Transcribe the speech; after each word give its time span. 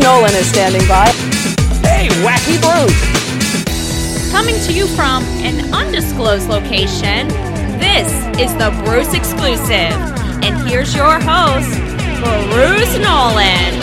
Bruce 0.00 0.12
Nolan 0.12 0.34
is 0.34 0.48
standing 0.48 0.88
by. 0.88 1.08
Hey, 1.86 2.08
Wacky 2.24 2.58
Bruce! 2.62 4.30
Coming 4.30 4.58
to 4.60 4.72
you 4.72 4.86
from 4.86 5.22
an 5.44 5.74
undisclosed 5.74 6.48
location, 6.48 7.28
this 7.78 8.10
is 8.40 8.50
the 8.54 8.70
Bruce 8.82 9.12
Exclusive. 9.12 9.92
And 10.42 10.66
here's 10.66 10.94
your 10.94 11.20
host, 11.20 11.78
Bruce 12.48 12.96
Nolan. 12.98 13.78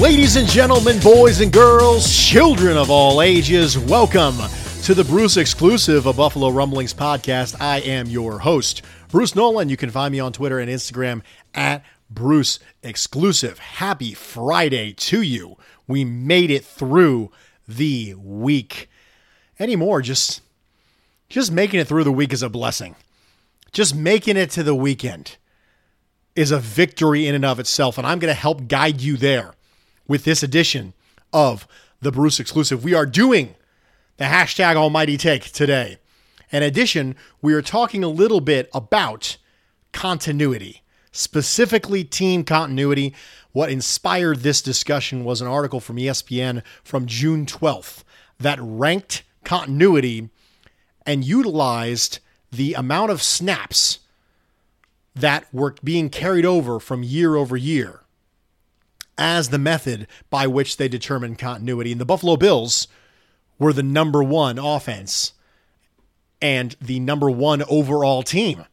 Ladies 0.00 0.34
and 0.34 0.48
gentlemen, 0.48 0.98
boys 0.98 1.40
and 1.40 1.52
girls, 1.52 2.12
children 2.12 2.76
of 2.76 2.90
all 2.90 3.22
ages, 3.22 3.78
welcome 3.78 4.34
to 4.82 4.94
the 4.94 5.04
Bruce 5.04 5.36
Exclusive, 5.36 6.06
a 6.06 6.12
Buffalo 6.12 6.48
Rumblings 6.48 6.92
podcast. 6.92 7.54
I 7.60 7.78
am 7.82 8.08
your 8.08 8.40
host, 8.40 8.82
Bruce 9.12 9.34
Nolan. 9.34 9.68
You 9.68 9.76
can 9.76 9.90
find 9.90 10.10
me 10.10 10.20
on 10.20 10.32
Twitter 10.32 10.58
and 10.58 10.70
Instagram 10.70 11.20
at 11.54 11.84
Bruce 12.08 12.58
Exclusive. 12.82 13.58
Happy 13.58 14.14
Friday 14.14 14.94
to 14.94 15.20
you. 15.20 15.58
We 15.86 16.02
made 16.02 16.50
it 16.50 16.64
through 16.64 17.30
the 17.68 18.14
week. 18.14 18.88
Anymore, 19.60 20.00
just 20.00 20.40
just 21.28 21.52
making 21.52 21.78
it 21.78 21.86
through 21.86 22.04
the 22.04 22.10
week 22.10 22.32
is 22.32 22.42
a 22.42 22.48
blessing. 22.48 22.96
Just 23.70 23.94
making 23.94 24.38
it 24.38 24.50
to 24.52 24.62
the 24.62 24.74
weekend 24.74 25.36
is 26.34 26.50
a 26.50 26.58
victory 26.58 27.26
in 27.26 27.34
and 27.34 27.44
of 27.44 27.60
itself, 27.60 27.98
and 27.98 28.06
I'm 28.06 28.18
going 28.18 28.34
to 28.34 28.40
help 28.40 28.66
guide 28.66 29.02
you 29.02 29.18
there 29.18 29.52
with 30.08 30.24
this 30.24 30.42
edition 30.42 30.94
of 31.34 31.68
the 32.00 32.12
Bruce 32.12 32.40
Exclusive. 32.40 32.82
We 32.82 32.94
are 32.94 33.06
doing 33.06 33.56
the 34.16 34.24
hashtag 34.24 34.76
Almighty 34.76 35.18
Take 35.18 35.52
today. 35.52 35.98
In 36.52 36.62
addition, 36.62 37.16
we 37.40 37.54
are 37.54 37.62
talking 37.62 38.04
a 38.04 38.08
little 38.08 38.42
bit 38.42 38.68
about 38.74 39.38
continuity, 39.92 40.82
specifically 41.10 42.04
team 42.04 42.44
continuity. 42.44 43.14
What 43.52 43.70
inspired 43.70 44.40
this 44.40 44.60
discussion 44.60 45.24
was 45.24 45.40
an 45.40 45.48
article 45.48 45.80
from 45.80 45.96
ESPN 45.96 46.62
from 46.84 47.06
June 47.06 47.46
12th 47.46 48.04
that 48.38 48.58
ranked 48.60 49.22
continuity 49.44 50.28
and 51.06 51.24
utilized 51.24 52.18
the 52.50 52.74
amount 52.74 53.10
of 53.10 53.22
snaps 53.22 54.00
that 55.14 55.46
were 55.52 55.74
being 55.82 56.10
carried 56.10 56.44
over 56.44 56.78
from 56.78 57.02
year 57.02 57.34
over 57.34 57.56
year 57.56 58.00
as 59.16 59.48
the 59.48 59.58
method 59.58 60.06
by 60.30 60.46
which 60.46 60.76
they 60.76 60.88
determine 60.88 61.34
continuity. 61.34 61.92
And 61.92 62.00
the 62.00 62.06
Buffalo 62.06 62.36
Bills 62.36 62.88
were 63.58 63.72
the 63.72 63.82
number 63.82 64.22
one 64.22 64.58
offense 64.58 65.32
and 66.42 66.76
the 66.80 67.00
number 67.00 67.30
one 67.30 67.62
overall 67.68 68.22
team 68.22 68.66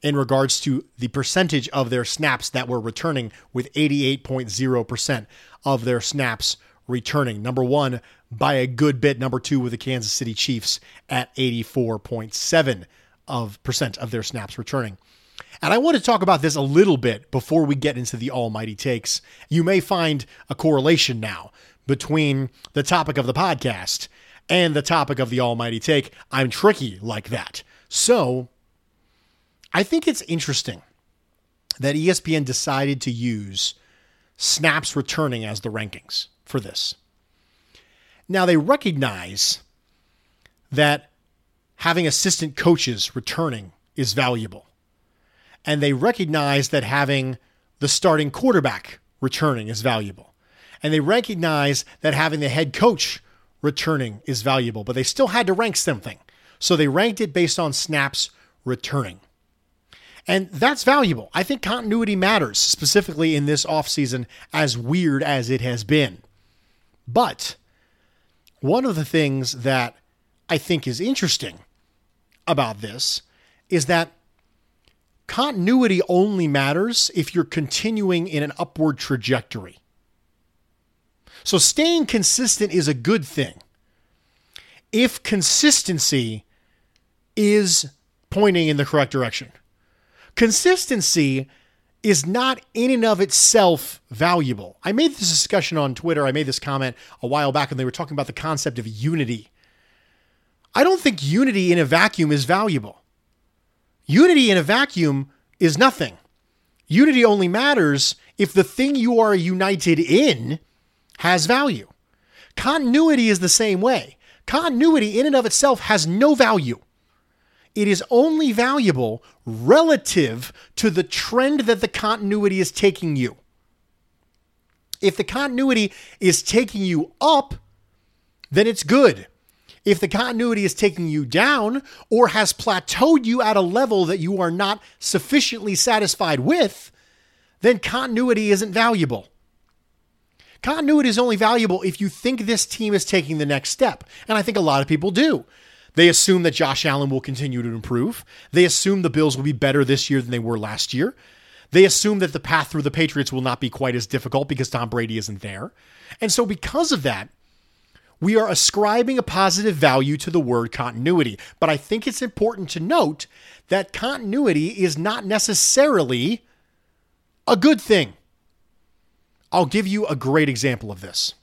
in 0.00 0.16
regards 0.16 0.60
to 0.60 0.84
the 0.98 1.08
percentage 1.08 1.68
of 1.70 1.90
their 1.90 2.04
snaps 2.06 2.48
that 2.48 2.68
were 2.68 2.80
returning, 2.80 3.30
with 3.52 3.70
88.0% 3.74 5.26
of 5.64 5.84
their 5.84 6.00
snaps 6.00 6.56
returning. 6.86 7.42
Number 7.42 7.62
one 7.62 8.00
by 8.30 8.54
a 8.54 8.66
good 8.66 9.00
bit. 9.00 9.18
Number 9.18 9.40
two 9.40 9.60
with 9.60 9.72
the 9.72 9.78
Kansas 9.78 10.12
City 10.12 10.32
Chiefs 10.32 10.80
at 11.08 11.34
84.7 11.36 12.84
of 13.28 13.62
percent 13.62 13.98
of 13.98 14.10
their 14.10 14.22
snaps 14.22 14.56
returning. 14.56 14.96
And 15.60 15.74
I 15.74 15.78
want 15.78 15.96
to 15.96 16.02
talk 16.02 16.22
about 16.22 16.40
this 16.40 16.56
a 16.56 16.62
little 16.62 16.96
bit 16.96 17.30
before 17.30 17.66
we 17.66 17.74
get 17.74 17.98
into 17.98 18.16
the 18.16 18.30
almighty 18.30 18.74
takes. 18.74 19.20
You 19.48 19.62
may 19.62 19.80
find 19.80 20.24
a 20.48 20.54
correlation 20.54 21.20
now 21.20 21.50
between 21.86 22.50
the 22.72 22.82
topic 22.82 23.18
of 23.18 23.26
the 23.26 23.34
podcast 23.34 24.08
and 24.50 24.74
the 24.74 24.82
topic 24.82 25.18
of 25.18 25.30
the 25.30 25.40
almighty 25.40 25.80
take. 25.80 26.12
I'm 26.30 26.50
tricky 26.50 26.98
like 27.00 27.30
that. 27.30 27.62
So 27.88 28.48
I 29.72 29.82
think 29.82 30.06
it's 30.06 30.22
interesting 30.22 30.82
that 31.78 31.94
ESPN 31.94 32.44
decided 32.44 33.00
to 33.02 33.10
use 33.10 33.74
snaps 34.36 34.96
returning 34.96 35.44
as 35.44 35.60
the 35.60 35.70
rankings 35.70 36.26
for 36.44 36.60
this. 36.60 36.96
Now 38.28 38.44
they 38.44 38.56
recognize 38.56 39.60
that 40.70 41.10
having 41.76 42.06
assistant 42.06 42.56
coaches 42.56 43.16
returning 43.16 43.72
is 43.96 44.12
valuable 44.12 44.66
and 45.64 45.82
they 45.82 45.92
recognize 45.92 46.70
that 46.70 46.84
having 46.84 47.38
the 47.78 47.88
starting 47.88 48.30
quarterback 48.30 49.00
returning 49.20 49.68
is 49.68 49.82
valuable. 49.82 50.34
And 50.82 50.92
they 50.92 51.00
recognize 51.00 51.84
that 52.00 52.14
having 52.14 52.40
the 52.40 52.48
head 52.48 52.72
coach 52.72 53.22
returning 53.62 54.22
is 54.24 54.42
valuable, 54.42 54.84
but 54.84 54.94
they 54.94 55.02
still 55.02 55.28
had 55.28 55.46
to 55.46 55.52
rank 55.52 55.76
something. 55.76 56.18
So 56.58 56.76
they 56.76 56.88
ranked 56.88 57.20
it 57.20 57.32
based 57.32 57.58
on 57.58 57.72
snaps 57.72 58.30
returning. 58.64 59.20
And 60.26 60.50
that's 60.50 60.84
valuable. 60.84 61.30
I 61.32 61.42
think 61.42 61.62
continuity 61.62 62.14
matters, 62.14 62.58
specifically 62.58 63.34
in 63.34 63.46
this 63.46 63.64
offseason, 63.64 64.26
as 64.52 64.76
weird 64.76 65.22
as 65.22 65.50
it 65.50 65.60
has 65.62 65.82
been. 65.82 66.18
But 67.08 67.56
one 68.60 68.84
of 68.84 68.94
the 68.94 69.04
things 69.04 69.52
that 69.62 69.96
I 70.48 70.58
think 70.58 70.86
is 70.86 71.00
interesting 71.00 71.60
about 72.46 72.80
this 72.80 73.22
is 73.68 73.86
that 73.86 74.12
continuity 75.26 76.02
only 76.08 76.48
matters 76.48 77.10
if 77.14 77.34
you're 77.34 77.44
continuing 77.44 78.26
in 78.26 78.42
an 78.42 78.52
upward 78.58 78.98
trajectory. 78.98 79.78
So 81.44 81.58
staying 81.58 82.06
consistent 82.06 82.72
is 82.72 82.88
a 82.88 82.94
good 82.94 83.24
thing. 83.24 83.54
If 84.92 85.22
consistency 85.22 86.44
is 87.36 87.90
pointing 88.28 88.68
in 88.68 88.76
the 88.76 88.84
correct 88.84 89.12
direction, 89.12 89.52
consistency 90.34 91.48
is 92.02 92.26
not 92.26 92.60
in 92.72 92.90
and 92.90 93.04
of 93.04 93.20
itself 93.20 94.00
valuable. 94.10 94.78
I 94.82 94.92
made 94.92 95.10
this 95.10 95.30
discussion 95.30 95.76
on 95.76 95.94
Twitter. 95.94 96.26
I 96.26 96.32
made 96.32 96.46
this 96.46 96.58
comment 96.58 96.96
a 97.22 97.26
while 97.26 97.52
back, 97.52 97.70
and 97.70 97.78
they 97.78 97.84
were 97.84 97.90
talking 97.90 98.14
about 98.14 98.26
the 98.26 98.32
concept 98.32 98.78
of 98.78 98.86
unity. 98.86 99.50
I 100.74 100.82
don't 100.82 101.00
think 101.00 101.22
unity 101.22 101.72
in 101.72 101.78
a 101.78 101.84
vacuum 101.84 102.32
is 102.32 102.44
valuable. 102.44 103.02
Unity 104.06 104.50
in 104.50 104.56
a 104.56 104.62
vacuum 104.62 105.30
is 105.58 105.76
nothing. 105.76 106.16
Unity 106.86 107.24
only 107.24 107.48
matters 107.48 108.16
if 108.38 108.52
the 108.52 108.64
thing 108.64 108.96
you 108.96 109.20
are 109.20 109.34
united 109.34 109.98
in 110.00 110.58
has 111.20 111.44
value. 111.44 111.86
Continuity 112.56 113.28
is 113.28 113.40
the 113.40 113.48
same 113.48 113.80
way. 113.80 114.16
Continuity 114.46 115.20
in 115.20 115.26
and 115.26 115.36
of 115.36 115.44
itself 115.44 115.80
has 115.80 116.06
no 116.06 116.34
value. 116.34 116.80
It 117.74 117.86
is 117.86 118.02
only 118.08 118.52
valuable 118.52 119.22
relative 119.44 120.50
to 120.76 120.88
the 120.88 121.02
trend 121.02 121.60
that 121.60 121.82
the 121.82 121.88
continuity 121.88 122.58
is 122.58 122.72
taking 122.72 123.16
you. 123.16 123.36
If 125.02 125.16
the 125.16 125.24
continuity 125.24 125.92
is 126.20 126.42
taking 126.42 126.82
you 126.82 127.12
up, 127.20 127.54
then 128.50 128.66
it's 128.66 128.82
good. 128.82 129.26
If 129.84 130.00
the 130.00 130.08
continuity 130.08 130.64
is 130.64 130.74
taking 130.74 131.08
you 131.08 131.26
down 131.26 131.82
or 132.08 132.28
has 132.28 132.54
plateaued 132.54 133.26
you 133.26 133.42
at 133.42 133.56
a 133.56 133.62
level 133.62 134.06
that 134.06 134.18
you 134.18 134.40
are 134.40 134.50
not 134.50 134.82
sufficiently 134.98 135.74
satisfied 135.74 136.40
with, 136.40 136.90
then 137.60 137.78
continuity 137.78 138.50
isn't 138.50 138.72
valuable. 138.72 139.28
Continuity 140.62 141.08
is 141.08 141.18
only 141.18 141.36
valuable 141.36 141.82
if 141.82 142.00
you 142.00 142.08
think 142.08 142.42
this 142.42 142.66
team 142.66 142.92
is 142.94 143.04
taking 143.04 143.38
the 143.38 143.46
next 143.46 143.70
step. 143.70 144.04
And 144.28 144.36
I 144.36 144.42
think 144.42 144.56
a 144.56 144.62
lot 144.62 144.82
of 144.82 144.88
people 144.88 145.10
do. 145.10 145.44
They 145.94 146.08
assume 146.08 146.42
that 146.44 146.54
Josh 146.54 146.84
Allen 146.84 147.10
will 147.10 147.20
continue 147.20 147.62
to 147.62 147.68
improve. 147.68 148.24
They 148.52 148.64
assume 148.64 149.02
the 149.02 149.10
Bills 149.10 149.36
will 149.36 149.44
be 149.44 149.52
better 149.52 149.84
this 149.84 150.10
year 150.10 150.20
than 150.20 150.30
they 150.30 150.38
were 150.38 150.58
last 150.58 150.94
year. 150.94 151.16
They 151.72 151.84
assume 151.84 152.18
that 152.18 152.32
the 152.32 152.40
path 152.40 152.68
through 152.68 152.82
the 152.82 152.90
Patriots 152.90 153.32
will 153.32 153.42
not 153.42 153.60
be 153.60 153.70
quite 153.70 153.94
as 153.94 154.06
difficult 154.06 154.48
because 154.48 154.68
Tom 154.68 154.88
Brady 154.88 155.18
isn't 155.18 155.40
there. 155.40 155.72
And 156.20 156.32
so, 156.32 156.44
because 156.44 156.90
of 156.92 157.02
that, 157.04 157.28
we 158.20 158.36
are 158.36 158.48
ascribing 158.48 159.18
a 159.18 159.22
positive 159.22 159.76
value 159.76 160.16
to 160.18 160.30
the 160.30 160.40
word 160.40 160.72
continuity. 160.72 161.38
But 161.58 161.70
I 161.70 161.76
think 161.76 162.06
it's 162.06 162.22
important 162.22 162.68
to 162.70 162.80
note 162.80 163.26
that 163.68 163.92
continuity 163.92 164.68
is 164.68 164.98
not 164.98 165.24
necessarily 165.24 166.44
a 167.46 167.56
good 167.56 167.80
thing. 167.80 168.14
I'll 169.52 169.66
give 169.66 169.86
you 169.86 170.06
a 170.06 170.16
great 170.16 170.48
example 170.48 170.90
of 170.90 171.00
this. 171.00 171.34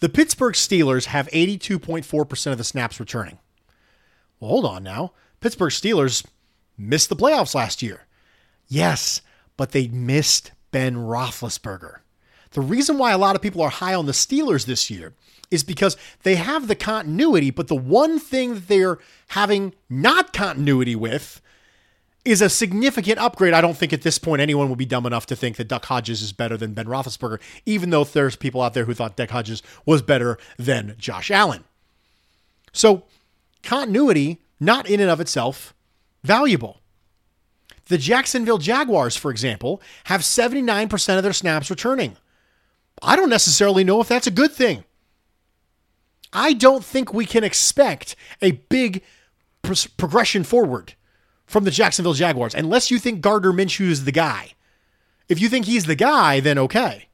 The 0.00 0.08
Pittsburgh 0.08 0.54
Steelers 0.54 1.06
have 1.06 1.26
82.4% 1.28 2.52
of 2.52 2.58
the 2.58 2.64
snaps 2.64 3.00
returning. 3.00 3.38
Well, 4.38 4.50
hold 4.50 4.66
on 4.66 4.82
now. 4.82 5.12
Pittsburgh 5.40 5.72
Steelers 5.72 6.26
missed 6.76 7.08
the 7.08 7.16
playoffs 7.16 7.54
last 7.54 7.82
year. 7.82 8.02
Yes, 8.68 9.22
but 9.56 9.72
they 9.72 9.88
missed 9.88 10.52
Ben 10.70 10.96
Roethlisberger. 10.96 12.00
The 12.50 12.60
reason 12.60 12.98
why 12.98 13.12
a 13.12 13.18
lot 13.18 13.36
of 13.36 13.42
people 13.42 13.62
are 13.62 13.70
high 13.70 13.94
on 13.94 14.06
the 14.06 14.12
Steelers 14.12 14.66
this 14.66 14.90
year 14.90 15.14
is 15.50 15.64
because 15.64 15.96
they 16.22 16.36
have 16.36 16.68
the 16.68 16.74
continuity, 16.74 17.50
but 17.50 17.68
the 17.68 17.74
one 17.76 18.18
thing 18.18 18.54
that 18.54 18.68
they're 18.68 18.98
having 19.28 19.74
not 19.88 20.32
continuity 20.32 20.96
with 20.96 21.40
is 22.26 22.42
a 22.42 22.48
significant 22.48 23.18
upgrade. 23.18 23.54
I 23.54 23.60
don't 23.60 23.76
think 23.76 23.92
at 23.92 24.02
this 24.02 24.18
point 24.18 24.42
anyone 24.42 24.68
will 24.68 24.76
be 24.76 24.84
dumb 24.84 25.06
enough 25.06 25.26
to 25.26 25.36
think 25.36 25.56
that 25.56 25.68
Duck 25.68 25.84
Hodges 25.86 26.22
is 26.22 26.32
better 26.32 26.56
than 26.56 26.74
Ben 26.74 26.86
Roethlisberger, 26.86 27.40
even 27.64 27.90
though 27.90 28.02
there's 28.04 28.34
people 28.34 28.60
out 28.60 28.74
there 28.74 28.84
who 28.84 28.94
thought 28.94 29.16
Duck 29.16 29.30
Hodges 29.30 29.62
was 29.86 30.02
better 30.02 30.36
than 30.58 30.96
Josh 30.98 31.30
Allen. 31.30 31.64
So, 32.72 33.04
continuity, 33.62 34.42
not 34.58 34.90
in 34.90 35.00
and 35.00 35.10
of 35.10 35.20
itself 35.20 35.72
valuable. 36.24 36.80
The 37.86 37.98
Jacksonville 37.98 38.58
Jaguars, 38.58 39.16
for 39.16 39.30
example, 39.30 39.80
have 40.04 40.22
79% 40.22 41.16
of 41.16 41.22
their 41.22 41.32
snaps 41.32 41.70
returning. 41.70 42.16
I 43.00 43.14
don't 43.14 43.30
necessarily 43.30 43.84
know 43.84 44.00
if 44.00 44.08
that's 44.08 44.26
a 44.26 44.32
good 44.32 44.52
thing. 44.52 44.82
I 46.32 46.52
don't 46.54 46.84
think 46.84 47.14
we 47.14 47.24
can 47.24 47.44
expect 47.44 48.16
a 48.42 48.50
big 48.52 49.04
pro- 49.62 49.76
progression 49.96 50.42
forward 50.42 50.94
from 51.46 51.64
the 51.64 51.70
Jacksonville 51.70 52.14
Jaguars 52.14 52.54
unless 52.54 52.90
you 52.90 52.98
think 52.98 53.20
Gardner 53.20 53.52
Minshew 53.52 53.88
is 53.88 54.04
the 54.04 54.12
guy. 54.12 54.52
If 55.28 55.40
you 55.40 55.48
think 55.48 55.66
he's 55.66 55.86
the 55.86 55.94
guy, 55.94 56.40
then 56.40 56.58
okay. 56.58 57.08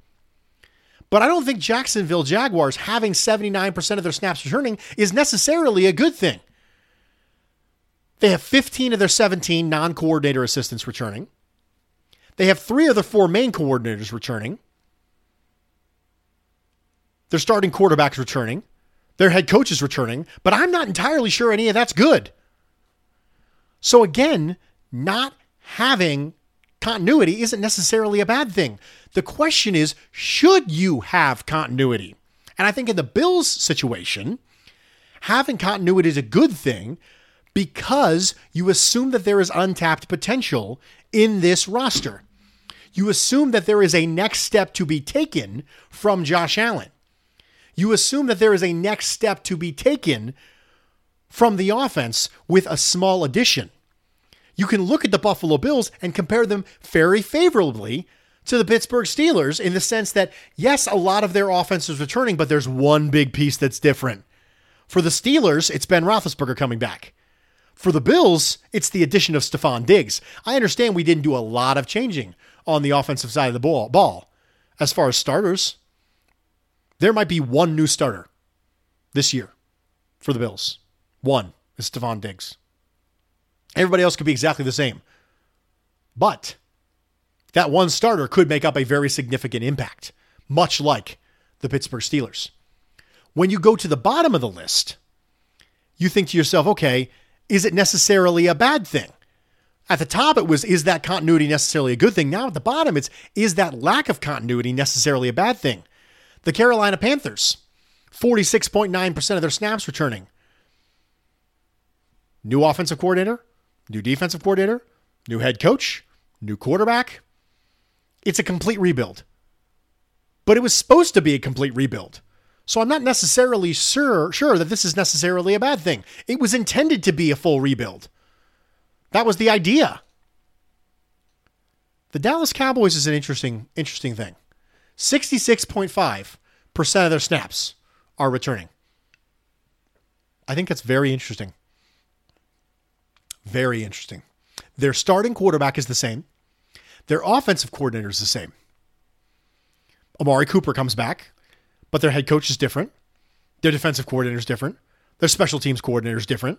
But 1.10 1.22
I 1.22 1.26
don't 1.26 1.44
think 1.44 1.58
Jacksonville 1.58 2.22
Jaguars 2.22 2.76
having 2.76 3.12
79% 3.12 3.98
of 3.98 4.02
their 4.02 4.12
snaps 4.12 4.44
returning 4.44 4.78
is 4.96 5.12
necessarily 5.12 5.86
a 5.86 5.92
good 5.92 6.14
thing. 6.14 6.40
They 8.20 8.30
have 8.30 8.42
15 8.42 8.92
of 8.92 8.98
their 8.98 9.08
17 9.08 9.68
non 9.68 9.94
coordinator 9.94 10.42
assistants 10.44 10.86
returning. 10.86 11.26
They 12.36 12.46
have 12.46 12.58
three 12.58 12.86
of 12.86 12.94
their 12.94 13.04
four 13.04 13.28
main 13.28 13.52
coordinators 13.52 14.12
returning. 14.12 14.58
Their 17.30 17.40
starting 17.40 17.70
quarterbacks 17.70 18.18
returning. 18.18 18.62
Their 19.16 19.30
head 19.30 19.48
coach 19.48 19.70
is 19.70 19.82
returning, 19.82 20.26
but 20.42 20.54
I'm 20.54 20.70
not 20.70 20.88
entirely 20.88 21.30
sure 21.30 21.52
any 21.52 21.68
of 21.68 21.74
that's 21.74 21.92
good. 21.92 22.30
So 23.82 24.02
again, 24.02 24.56
not 24.90 25.34
having 25.58 26.32
continuity 26.80 27.42
isn't 27.42 27.60
necessarily 27.60 28.20
a 28.20 28.26
bad 28.26 28.50
thing. 28.50 28.78
The 29.12 29.22
question 29.22 29.74
is, 29.74 29.94
should 30.10 30.70
you 30.70 31.00
have 31.00 31.44
continuity? 31.44 32.14
And 32.56 32.66
I 32.66 32.72
think 32.72 32.88
in 32.88 32.96
the 32.96 33.02
Bills 33.02 33.48
situation, 33.48 34.38
having 35.22 35.58
continuity 35.58 36.08
is 36.08 36.16
a 36.16 36.22
good 36.22 36.52
thing 36.52 36.96
because 37.54 38.34
you 38.52 38.70
assume 38.70 39.10
that 39.10 39.24
there 39.24 39.40
is 39.40 39.50
untapped 39.54 40.08
potential 40.08 40.80
in 41.12 41.40
this 41.40 41.68
roster. 41.68 42.22
You 42.94 43.08
assume 43.08 43.50
that 43.50 43.66
there 43.66 43.82
is 43.82 43.94
a 43.94 44.06
next 44.06 44.42
step 44.42 44.72
to 44.74 44.86
be 44.86 45.00
taken 45.00 45.64
from 45.90 46.24
Josh 46.24 46.56
Allen. 46.56 46.90
You 47.74 47.92
assume 47.92 48.26
that 48.26 48.38
there 48.38 48.54
is 48.54 48.62
a 48.62 48.72
next 48.72 49.06
step 49.06 49.42
to 49.44 49.56
be 49.56 49.72
taken 49.72 50.34
from 51.32 51.56
the 51.56 51.70
offense 51.70 52.28
with 52.46 52.66
a 52.66 52.76
small 52.76 53.24
addition. 53.24 53.70
You 54.54 54.66
can 54.66 54.82
look 54.82 55.02
at 55.02 55.10
the 55.12 55.18
Buffalo 55.18 55.56
Bills 55.56 55.90
and 56.02 56.14
compare 56.14 56.44
them 56.44 56.66
very 56.82 57.22
favorably 57.22 58.06
to 58.44 58.58
the 58.58 58.66
Pittsburgh 58.66 59.06
Steelers 59.06 59.58
in 59.58 59.72
the 59.72 59.80
sense 59.80 60.12
that, 60.12 60.30
yes, 60.56 60.86
a 60.86 60.94
lot 60.94 61.24
of 61.24 61.32
their 61.32 61.48
offense 61.48 61.88
is 61.88 61.98
returning, 61.98 62.36
but 62.36 62.50
there's 62.50 62.68
one 62.68 63.08
big 63.08 63.32
piece 63.32 63.56
that's 63.56 63.80
different. 63.80 64.24
For 64.86 65.00
the 65.00 65.08
Steelers, 65.08 65.70
it's 65.70 65.86
Ben 65.86 66.04
Roethlisberger 66.04 66.54
coming 66.54 66.78
back. 66.78 67.14
For 67.74 67.92
the 67.92 68.02
Bills, 68.02 68.58
it's 68.70 68.90
the 68.90 69.02
addition 69.02 69.34
of 69.34 69.42
Stefon 69.42 69.86
Diggs. 69.86 70.20
I 70.44 70.54
understand 70.54 70.94
we 70.94 71.02
didn't 71.02 71.22
do 71.22 71.34
a 71.34 71.38
lot 71.38 71.78
of 71.78 71.86
changing 71.86 72.34
on 72.66 72.82
the 72.82 72.90
offensive 72.90 73.30
side 73.32 73.46
of 73.46 73.54
the 73.54 73.58
ball. 73.58 73.88
ball. 73.88 74.30
As 74.78 74.92
far 74.92 75.08
as 75.08 75.16
starters, 75.16 75.76
there 76.98 77.14
might 77.14 77.28
be 77.28 77.40
one 77.40 77.74
new 77.74 77.86
starter 77.86 78.26
this 79.14 79.32
year 79.32 79.48
for 80.18 80.34
the 80.34 80.38
Bills. 80.38 80.78
One 81.22 81.54
is 81.78 81.88
Stefon 81.88 82.20
Diggs. 82.20 82.56
Everybody 83.74 84.02
else 84.02 84.16
could 84.16 84.26
be 84.26 84.32
exactly 84.32 84.64
the 84.64 84.72
same. 84.72 85.00
But 86.16 86.56
that 87.54 87.70
one 87.70 87.88
starter 87.88 88.28
could 88.28 88.48
make 88.48 88.64
up 88.64 88.76
a 88.76 88.84
very 88.84 89.08
significant 89.08 89.64
impact, 89.64 90.12
much 90.48 90.80
like 90.80 91.18
the 91.60 91.68
Pittsburgh 91.68 92.02
Steelers. 92.02 92.50
When 93.34 93.50
you 93.50 93.58
go 93.58 93.76
to 93.76 93.88
the 93.88 93.96
bottom 93.96 94.34
of 94.34 94.40
the 94.40 94.48
list, 94.48 94.96
you 95.96 96.08
think 96.08 96.28
to 96.28 96.36
yourself, 96.36 96.66
okay, 96.66 97.10
is 97.48 97.64
it 97.64 97.72
necessarily 97.72 98.46
a 98.46 98.54
bad 98.54 98.86
thing? 98.86 99.10
At 99.88 99.98
the 99.98 100.06
top, 100.06 100.36
it 100.36 100.46
was, 100.46 100.64
is 100.64 100.84
that 100.84 101.02
continuity 101.02 101.48
necessarily 101.48 101.92
a 101.92 101.96
good 101.96 102.14
thing? 102.14 102.30
Now 102.30 102.46
at 102.46 102.54
the 102.54 102.60
bottom, 102.60 102.96
it's, 102.96 103.10
is 103.34 103.54
that 103.56 103.80
lack 103.80 104.08
of 104.08 104.20
continuity 104.20 104.72
necessarily 104.72 105.28
a 105.28 105.32
bad 105.32 105.58
thing? 105.58 105.84
The 106.42 106.52
Carolina 106.52 106.96
Panthers, 106.96 107.58
46.9% 108.12 109.34
of 109.34 109.40
their 109.40 109.50
snaps 109.50 109.86
returning. 109.86 110.28
New 112.44 112.64
offensive 112.64 112.98
coordinator, 112.98 113.44
new 113.88 114.02
defensive 114.02 114.42
coordinator, 114.42 114.84
new 115.28 115.38
head 115.38 115.60
coach, 115.60 116.04
new 116.40 116.56
quarterback. 116.56 117.20
It's 118.24 118.38
a 118.38 118.44
complete 118.44 118.80
rebuild. 118.80 119.24
But 120.44 120.56
it 120.56 120.62
was 120.62 120.74
supposed 120.74 121.14
to 121.14 121.22
be 121.22 121.34
a 121.34 121.38
complete 121.38 121.74
rebuild. 121.74 122.20
So 122.66 122.80
I'm 122.80 122.88
not 122.88 123.02
necessarily 123.02 123.72
sure 123.72 124.32
sure 124.32 124.58
that 124.58 124.68
this 124.68 124.84
is 124.84 124.96
necessarily 124.96 125.54
a 125.54 125.60
bad 125.60 125.80
thing. 125.80 126.04
It 126.26 126.40
was 126.40 126.54
intended 126.54 127.02
to 127.04 127.12
be 127.12 127.30
a 127.30 127.36
full 127.36 127.60
rebuild. 127.60 128.08
That 129.10 129.26
was 129.26 129.36
the 129.36 129.50
idea. 129.50 130.02
The 132.12 132.18
Dallas 132.18 132.52
Cowboys 132.52 132.94
is 132.94 133.06
an 133.06 133.14
interesting 133.14 133.68
interesting 133.74 134.14
thing. 134.14 134.36
66.5% 134.96 137.04
of 137.04 137.10
their 137.10 137.18
snaps 137.18 137.74
are 138.18 138.30
returning. 138.30 138.68
I 140.46 140.54
think 140.54 140.68
that's 140.68 140.82
very 140.82 141.12
interesting. 141.12 141.54
Very 143.44 143.82
interesting. 143.84 144.22
Their 144.76 144.92
starting 144.92 145.34
quarterback 145.34 145.78
is 145.78 145.86
the 145.86 145.94
same. 145.94 146.24
Their 147.06 147.22
offensive 147.24 147.72
coordinator 147.72 148.08
is 148.08 148.20
the 148.20 148.26
same. 148.26 148.52
Amari 150.20 150.46
Cooper 150.46 150.72
comes 150.72 150.94
back, 150.94 151.32
but 151.90 152.00
their 152.00 152.10
head 152.10 152.26
coach 152.26 152.48
is 152.48 152.56
different. 152.56 152.92
Their 153.60 153.72
defensive 153.72 154.06
coordinator 154.06 154.38
is 154.38 154.44
different. 154.44 154.76
Their 155.18 155.28
special 155.28 155.58
teams 155.58 155.80
coordinator 155.80 156.18
is 156.18 156.26
different. 156.26 156.58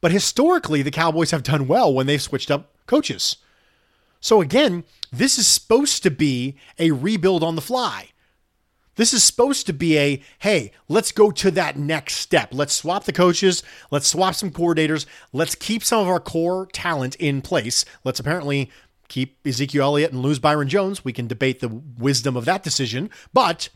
But 0.00 0.12
historically, 0.12 0.82
the 0.82 0.90
Cowboys 0.90 1.30
have 1.32 1.42
done 1.42 1.66
well 1.66 1.92
when 1.92 2.06
they've 2.06 2.22
switched 2.22 2.50
up 2.50 2.72
coaches. 2.86 3.36
So 4.20 4.40
again, 4.40 4.84
this 5.12 5.38
is 5.38 5.46
supposed 5.46 6.02
to 6.02 6.10
be 6.10 6.56
a 6.78 6.90
rebuild 6.90 7.42
on 7.42 7.56
the 7.56 7.62
fly. 7.62 8.09
This 9.00 9.14
is 9.14 9.24
supposed 9.24 9.64
to 9.64 9.72
be 9.72 9.96
a 9.96 10.22
hey, 10.40 10.72
let's 10.86 11.10
go 11.10 11.30
to 11.30 11.50
that 11.52 11.78
next 11.78 12.16
step. 12.16 12.50
Let's 12.52 12.74
swap 12.74 13.04
the 13.04 13.14
coaches. 13.14 13.62
Let's 13.90 14.06
swap 14.06 14.34
some 14.34 14.50
coordinators. 14.50 15.06
Let's 15.32 15.54
keep 15.54 15.82
some 15.82 16.00
of 16.00 16.08
our 16.08 16.20
core 16.20 16.66
talent 16.66 17.14
in 17.14 17.40
place. 17.40 17.86
Let's 18.04 18.20
apparently 18.20 18.70
keep 19.08 19.38
Ezekiel 19.46 19.84
Elliott 19.84 20.12
and 20.12 20.20
lose 20.20 20.38
Byron 20.38 20.68
Jones. 20.68 21.02
We 21.02 21.14
can 21.14 21.26
debate 21.26 21.60
the 21.60 21.68
wisdom 21.70 22.36
of 22.36 22.44
that 22.44 22.62
decision, 22.62 23.08
but 23.32 23.70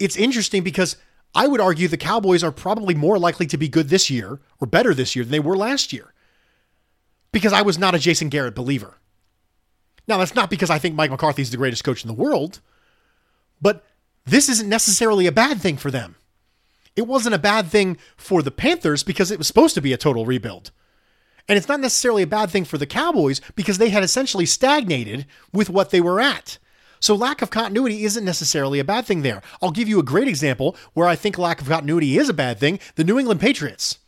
it's 0.00 0.16
interesting 0.16 0.64
because 0.64 0.96
I 1.32 1.46
would 1.46 1.60
argue 1.60 1.86
the 1.86 1.96
Cowboys 1.96 2.42
are 2.42 2.50
probably 2.50 2.96
more 2.96 3.20
likely 3.20 3.46
to 3.46 3.56
be 3.56 3.68
good 3.68 3.88
this 3.88 4.10
year 4.10 4.40
or 4.58 4.66
better 4.66 4.94
this 4.94 5.14
year 5.14 5.24
than 5.24 5.30
they 5.30 5.38
were 5.38 5.56
last 5.56 5.92
year 5.92 6.12
because 7.30 7.52
I 7.52 7.62
was 7.62 7.78
not 7.78 7.94
a 7.94 8.00
Jason 8.00 8.30
Garrett 8.30 8.56
believer. 8.56 8.98
Now, 10.08 10.18
that's 10.18 10.34
not 10.34 10.50
because 10.50 10.70
I 10.70 10.80
think 10.80 10.96
Mike 10.96 11.12
McCarthy 11.12 11.42
is 11.42 11.52
the 11.52 11.56
greatest 11.56 11.84
coach 11.84 12.02
in 12.02 12.08
the 12.08 12.14
world. 12.14 12.60
But 13.62 13.84
this 14.26 14.48
isn't 14.48 14.68
necessarily 14.68 15.26
a 15.26 15.32
bad 15.32 15.62
thing 15.62 15.78
for 15.78 15.90
them. 15.90 16.16
It 16.94 17.06
wasn't 17.06 17.34
a 17.34 17.38
bad 17.38 17.68
thing 17.68 17.96
for 18.16 18.42
the 18.42 18.50
Panthers 18.50 19.02
because 19.02 19.30
it 19.30 19.38
was 19.38 19.46
supposed 19.46 19.74
to 19.76 19.80
be 19.80 19.94
a 19.94 19.96
total 19.96 20.26
rebuild. 20.26 20.72
And 21.48 21.56
it's 21.56 21.68
not 21.68 21.80
necessarily 21.80 22.22
a 22.22 22.26
bad 22.26 22.50
thing 22.50 22.64
for 22.64 22.78
the 22.78 22.86
Cowboys 22.86 23.40
because 23.56 23.78
they 23.78 23.88
had 23.88 24.02
essentially 24.02 24.46
stagnated 24.46 25.26
with 25.52 25.70
what 25.70 25.90
they 25.90 26.00
were 26.00 26.20
at. 26.20 26.58
So 27.00 27.16
lack 27.16 27.42
of 27.42 27.50
continuity 27.50 28.04
isn't 28.04 28.24
necessarily 28.24 28.78
a 28.78 28.84
bad 28.84 29.06
thing 29.06 29.22
there. 29.22 29.42
I'll 29.60 29.72
give 29.72 29.88
you 29.88 29.98
a 29.98 30.04
great 30.04 30.28
example 30.28 30.76
where 30.92 31.08
I 31.08 31.16
think 31.16 31.36
lack 31.36 31.60
of 31.60 31.68
continuity 31.68 32.16
is 32.16 32.28
a 32.28 32.34
bad 32.34 32.60
thing 32.60 32.78
the 32.94 33.04
New 33.04 33.18
England 33.18 33.40
Patriots. 33.40 33.98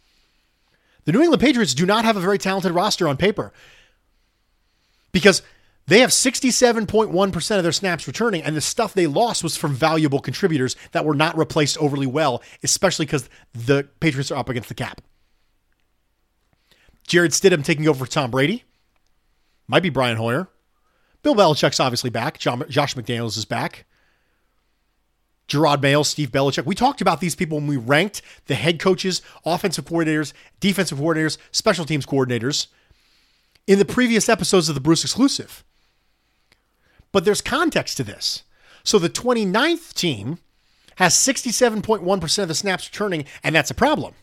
The 1.04 1.12
New 1.12 1.20
England 1.20 1.42
Patriots 1.42 1.74
do 1.74 1.86
not 1.86 2.04
have 2.04 2.16
a 2.16 2.20
very 2.20 2.38
talented 2.38 2.72
roster 2.72 3.08
on 3.08 3.16
paper 3.16 3.52
because 5.10 5.42
they 5.86 6.00
have 6.00 6.10
67.1% 6.10 7.56
of 7.56 7.62
their 7.62 7.72
snaps 7.72 8.06
returning, 8.06 8.42
and 8.42 8.56
the 8.56 8.60
stuff 8.60 8.94
they 8.94 9.06
lost 9.06 9.42
was 9.42 9.56
from 9.56 9.74
valuable 9.74 10.20
contributors 10.20 10.76
that 10.92 11.04
were 11.04 11.14
not 11.14 11.36
replaced 11.36 11.76
overly 11.78 12.06
well, 12.06 12.42
especially 12.62 13.06
because 13.06 13.28
the 13.52 13.88
Patriots 14.00 14.30
are 14.30 14.38
up 14.38 14.48
against 14.48 14.68
the 14.68 14.74
cap. 14.74 15.02
Jarrett 17.06 17.32
Stidham 17.32 17.62
taking 17.62 17.86
over 17.86 18.06
for 18.06 18.10
Tom 18.10 18.30
Brady. 18.30 18.64
Might 19.68 19.82
be 19.82 19.90
Brian 19.90 20.16
Hoyer. 20.16 20.48
Bill 21.22 21.34
Belichick's 21.34 21.80
obviously 21.80 22.10
back. 22.10 22.38
John, 22.38 22.64
Josh 22.68 22.94
McDaniels 22.94 23.36
is 23.36 23.44
back. 23.44 23.84
Jerod 25.48 25.82
Mayo, 25.82 26.02
Steve 26.02 26.30
Belichick. 26.30 26.64
We 26.64 26.74
talked 26.74 27.02
about 27.02 27.20
these 27.20 27.34
people 27.34 27.58
when 27.58 27.66
we 27.66 27.76
ranked 27.76 28.22
the 28.46 28.54
head 28.54 28.80
coaches, 28.80 29.20
offensive 29.44 29.84
coordinators, 29.84 30.32
defensive 30.60 30.98
coordinators, 30.98 31.36
special 31.52 31.84
teams 31.84 32.06
coordinators 32.06 32.68
in 33.66 33.78
the 33.78 33.84
previous 33.84 34.28
episodes 34.28 34.70
of 34.70 34.74
the 34.74 34.80
Bruce 34.80 35.04
exclusive. 35.04 35.62
But 37.14 37.24
there's 37.24 37.40
context 37.40 37.96
to 37.98 38.02
this. 38.02 38.42
So 38.82 38.98
the 38.98 39.08
29th 39.08 39.94
team 39.94 40.38
has 40.96 41.14
67.1% 41.14 42.42
of 42.42 42.48
the 42.48 42.54
snaps 42.56 42.88
returning, 42.88 43.24
and 43.44 43.54
that's 43.54 43.70
a 43.70 43.74
problem. 43.74 44.14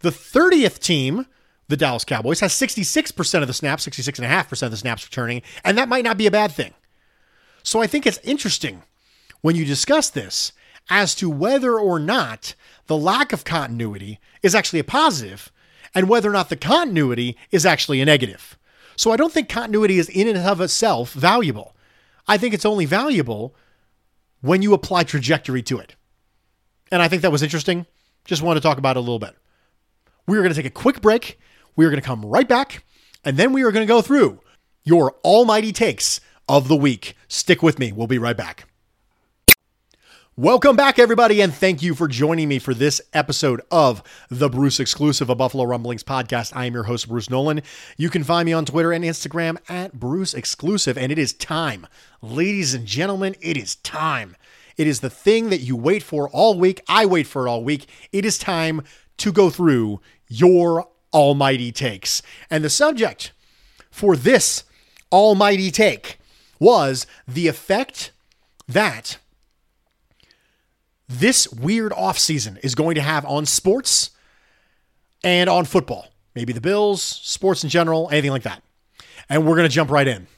The 0.00 0.10
30th 0.10 0.80
team, 0.80 1.24
the 1.68 1.78
Dallas 1.78 2.04
Cowboys, 2.04 2.40
has 2.40 2.52
66% 2.52 3.40
of 3.40 3.46
the 3.46 3.54
snaps, 3.54 3.88
66.5% 3.88 4.62
of 4.62 4.70
the 4.70 4.76
snaps 4.76 5.06
returning, 5.06 5.40
and 5.64 5.78
that 5.78 5.88
might 5.88 6.04
not 6.04 6.18
be 6.18 6.26
a 6.26 6.30
bad 6.30 6.52
thing. 6.52 6.74
So 7.62 7.80
I 7.80 7.86
think 7.86 8.06
it's 8.06 8.18
interesting 8.18 8.82
when 9.40 9.56
you 9.56 9.64
discuss 9.64 10.10
this 10.10 10.52
as 10.90 11.14
to 11.14 11.30
whether 11.30 11.78
or 11.80 11.98
not 11.98 12.54
the 12.86 12.98
lack 12.98 13.32
of 13.32 13.44
continuity 13.44 14.20
is 14.42 14.54
actually 14.54 14.80
a 14.80 14.84
positive 14.84 15.50
and 15.94 16.06
whether 16.06 16.28
or 16.28 16.34
not 16.34 16.50
the 16.50 16.56
continuity 16.56 17.38
is 17.50 17.64
actually 17.64 18.02
a 18.02 18.04
negative. 18.04 18.58
So 18.94 19.10
I 19.10 19.16
don't 19.16 19.32
think 19.32 19.48
continuity 19.48 19.98
is 19.98 20.10
in 20.10 20.28
and 20.28 20.36
of 20.36 20.60
itself 20.60 21.14
valuable. 21.14 21.74
I 22.30 22.38
think 22.38 22.54
it's 22.54 22.64
only 22.64 22.84
valuable 22.84 23.56
when 24.40 24.62
you 24.62 24.72
apply 24.72 25.02
trajectory 25.02 25.62
to 25.62 25.80
it. 25.80 25.96
And 26.92 27.02
I 27.02 27.08
think 27.08 27.22
that 27.22 27.32
was 27.32 27.42
interesting. 27.42 27.86
Just 28.24 28.40
wanted 28.40 28.60
to 28.60 28.68
talk 28.68 28.78
about 28.78 28.96
it 28.96 28.98
a 28.98 29.00
little 29.00 29.18
bit. 29.18 29.34
We 30.28 30.38
are 30.38 30.40
going 30.40 30.54
to 30.54 30.56
take 30.56 30.64
a 30.64 30.70
quick 30.70 31.00
break. 31.00 31.40
We 31.74 31.84
are 31.84 31.90
going 31.90 32.00
to 32.00 32.06
come 32.06 32.24
right 32.24 32.46
back, 32.46 32.84
and 33.24 33.36
then 33.36 33.52
we 33.52 33.64
are 33.64 33.72
going 33.72 33.84
to 33.84 33.92
go 33.92 34.00
through 34.00 34.40
your 34.84 35.16
almighty 35.24 35.72
takes 35.72 36.20
of 36.48 36.68
the 36.68 36.76
week. 36.76 37.16
Stick 37.26 37.64
with 37.64 37.80
me. 37.80 37.90
We'll 37.90 38.06
be 38.06 38.18
right 38.18 38.36
back. 38.36 38.69
Welcome 40.40 40.74
back, 40.74 40.98
everybody, 40.98 41.42
and 41.42 41.52
thank 41.52 41.82
you 41.82 41.94
for 41.94 42.08
joining 42.08 42.48
me 42.48 42.58
for 42.58 42.72
this 42.72 42.98
episode 43.12 43.60
of 43.70 44.02
the 44.30 44.48
Bruce 44.48 44.80
Exclusive, 44.80 45.28
a 45.28 45.34
Buffalo 45.34 45.64
Rumblings 45.64 46.02
podcast. 46.02 46.56
I 46.56 46.64
am 46.64 46.72
your 46.72 46.84
host, 46.84 47.10
Bruce 47.10 47.28
Nolan. 47.28 47.60
You 47.98 48.08
can 48.08 48.24
find 48.24 48.46
me 48.46 48.54
on 48.54 48.64
Twitter 48.64 48.90
and 48.90 49.04
Instagram 49.04 49.58
at 49.68 50.00
Bruce 50.00 50.32
Exclusive, 50.32 50.96
and 50.96 51.12
it 51.12 51.18
is 51.18 51.34
time. 51.34 51.86
Ladies 52.22 52.72
and 52.72 52.86
gentlemen, 52.86 53.36
it 53.42 53.58
is 53.58 53.74
time. 53.76 54.34
It 54.78 54.86
is 54.86 55.00
the 55.00 55.10
thing 55.10 55.50
that 55.50 55.60
you 55.60 55.76
wait 55.76 56.02
for 56.02 56.26
all 56.30 56.58
week. 56.58 56.80
I 56.88 57.04
wait 57.04 57.26
for 57.26 57.46
it 57.46 57.50
all 57.50 57.62
week. 57.62 57.86
It 58.10 58.24
is 58.24 58.38
time 58.38 58.80
to 59.18 59.32
go 59.32 59.50
through 59.50 60.00
your 60.26 60.88
almighty 61.12 61.70
takes. 61.70 62.22
And 62.48 62.64
the 62.64 62.70
subject 62.70 63.32
for 63.90 64.16
this 64.16 64.64
almighty 65.12 65.70
take 65.70 66.18
was 66.58 67.06
the 67.28 67.46
effect 67.46 68.12
that 68.66 69.18
this 71.10 71.48
weird 71.48 71.92
offseason 71.92 72.58
is 72.62 72.74
going 72.74 72.94
to 72.94 73.02
have 73.02 73.26
on 73.26 73.44
sports 73.44 74.10
and 75.24 75.50
on 75.50 75.64
football. 75.64 76.06
Maybe 76.34 76.52
the 76.52 76.60
Bills, 76.60 77.02
sports 77.02 77.64
in 77.64 77.70
general, 77.70 78.08
anything 78.12 78.30
like 78.30 78.44
that. 78.44 78.62
And 79.28 79.44
we're 79.44 79.56
going 79.56 79.68
to 79.68 79.74
jump 79.74 79.90
right 79.90 80.06
in. 80.06 80.28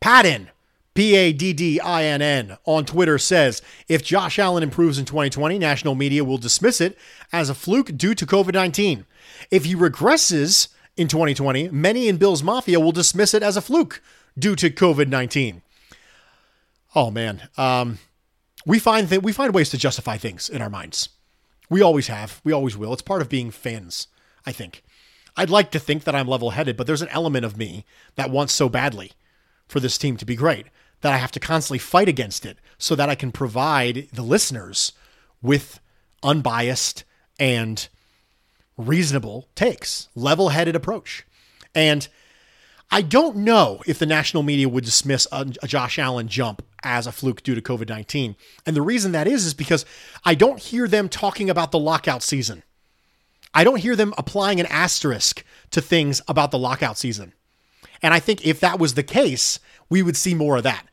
Paddin, 0.00 0.50
P 0.94 1.14
A 1.14 1.32
D 1.32 1.52
D 1.52 1.80
I 1.80 2.04
N 2.04 2.20
N, 2.20 2.58
on 2.64 2.84
Twitter 2.84 3.18
says 3.18 3.62
if 3.88 4.02
Josh 4.02 4.38
Allen 4.38 4.64
improves 4.64 4.98
in 4.98 5.04
2020, 5.04 5.58
national 5.58 5.94
media 5.94 6.24
will 6.24 6.38
dismiss 6.38 6.80
it 6.80 6.98
as 7.32 7.48
a 7.48 7.54
fluke 7.54 7.96
due 7.96 8.14
to 8.14 8.26
COVID 8.26 8.52
19. 8.52 9.06
If 9.50 9.64
he 9.64 9.76
regresses 9.76 10.68
in 10.96 11.06
2020, 11.06 11.68
many 11.68 12.08
in 12.08 12.16
Bills 12.16 12.42
Mafia 12.42 12.80
will 12.80 12.92
dismiss 12.92 13.34
it 13.34 13.42
as 13.44 13.56
a 13.56 13.60
fluke 13.60 14.02
due 14.36 14.56
to 14.56 14.70
COVID 14.70 15.08
19. 15.08 15.62
Oh, 16.96 17.12
man. 17.12 17.48
Um, 17.56 17.98
we 18.68 18.78
find 18.78 19.08
that 19.08 19.22
we 19.22 19.32
find 19.32 19.54
ways 19.54 19.70
to 19.70 19.78
justify 19.78 20.18
things 20.18 20.50
in 20.50 20.60
our 20.60 20.68
minds. 20.68 21.08
We 21.70 21.80
always 21.80 22.08
have. 22.08 22.42
We 22.44 22.52
always 22.52 22.76
will. 22.76 22.92
It's 22.92 23.00
part 23.00 23.22
of 23.22 23.28
being 23.30 23.50
fans, 23.50 24.08
I 24.44 24.52
think. 24.52 24.82
I'd 25.38 25.48
like 25.48 25.70
to 25.70 25.78
think 25.78 26.04
that 26.04 26.14
I'm 26.14 26.28
level 26.28 26.50
headed, 26.50 26.76
but 26.76 26.86
there's 26.86 27.00
an 27.00 27.08
element 27.08 27.46
of 27.46 27.56
me 27.56 27.86
that 28.16 28.30
wants 28.30 28.52
so 28.52 28.68
badly 28.68 29.12
for 29.68 29.80
this 29.80 29.96
team 29.96 30.18
to 30.18 30.26
be 30.26 30.36
great 30.36 30.66
that 31.00 31.14
I 31.14 31.16
have 31.16 31.32
to 31.32 31.40
constantly 31.40 31.78
fight 31.78 32.08
against 32.08 32.44
it 32.44 32.58
so 32.76 32.94
that 32.94 33.08
I 33.08 33.14
can 33.14 33.32
provide 33.32 34.08
the 34.12 34.22
listeners 34.22 34.92
with 35.40 35.80
unbiased 36.22 37.04
and 37.38 37.88
reasonable 38.76 39.48
takes, 39.54 40.08
level 40.14 40.50
headed 40.50 40.76
approach. 40.76 41.24
And 41.74 42.06
I 42.90 43.00
don't 43.00 43.36
know 43.36 43.80
if 43.86 43.98
the 43.98 44.06
national 44.06 44.42
media 44.42 44.68
would 44.68 44.84
dismiss 44.84 45.26
a, 45.32 45.46
a, 45.62 45.68
Josh 45.68 45.98
Allen 45.98 46.28
jump 46.28 46.62
as 46.82 47.06
a 47.06 47.12
fluke 47.12 47.42
due 47.42 47.54
to 47.54 47.62
COVID 47.62 47.88
19. 47.88 48.36
And 48.66 48.76
the 48.76 48.82
reason 48.82 49.12
that 49.12 49.26
is, 49.26 49.44
is 49.44 49.54
because 49.54 49.84
I 50.24 50.34
don't 50.34 50.60
hear 50.60 50.86
them 50.88 51.08
talking 51.08 51.50
about 51.50 51.72
the 51.72 51.78
lockout 51.78 52.22
season. 52.22 52.62
I 53.54 53.64
don't 53.64 53.80
hear 53.80 53.96
them 53.96 54.14
applying 54.18 54.60
an 54.60 54.66
asterisk 54.66 55.44
to 55.70 55.80
things 55.80 56.20
about 56.28 56.50
the 56.50 56.58
lockout 56.58 56.98
season. 56.98 57.32
And 58.02 58.14
I 58.14 58.20
think 58.20 58.46
if 58.46 58.60
that 58.60 58.78
was 58.78 58.94
the 58.94 59.02
case, 59.02 59.58
we 59.88 60.02
would 60.02 60.16
see 60.16 60.34
more 60.34 60.58
of 60.58 60.62
that. 60.62 60.86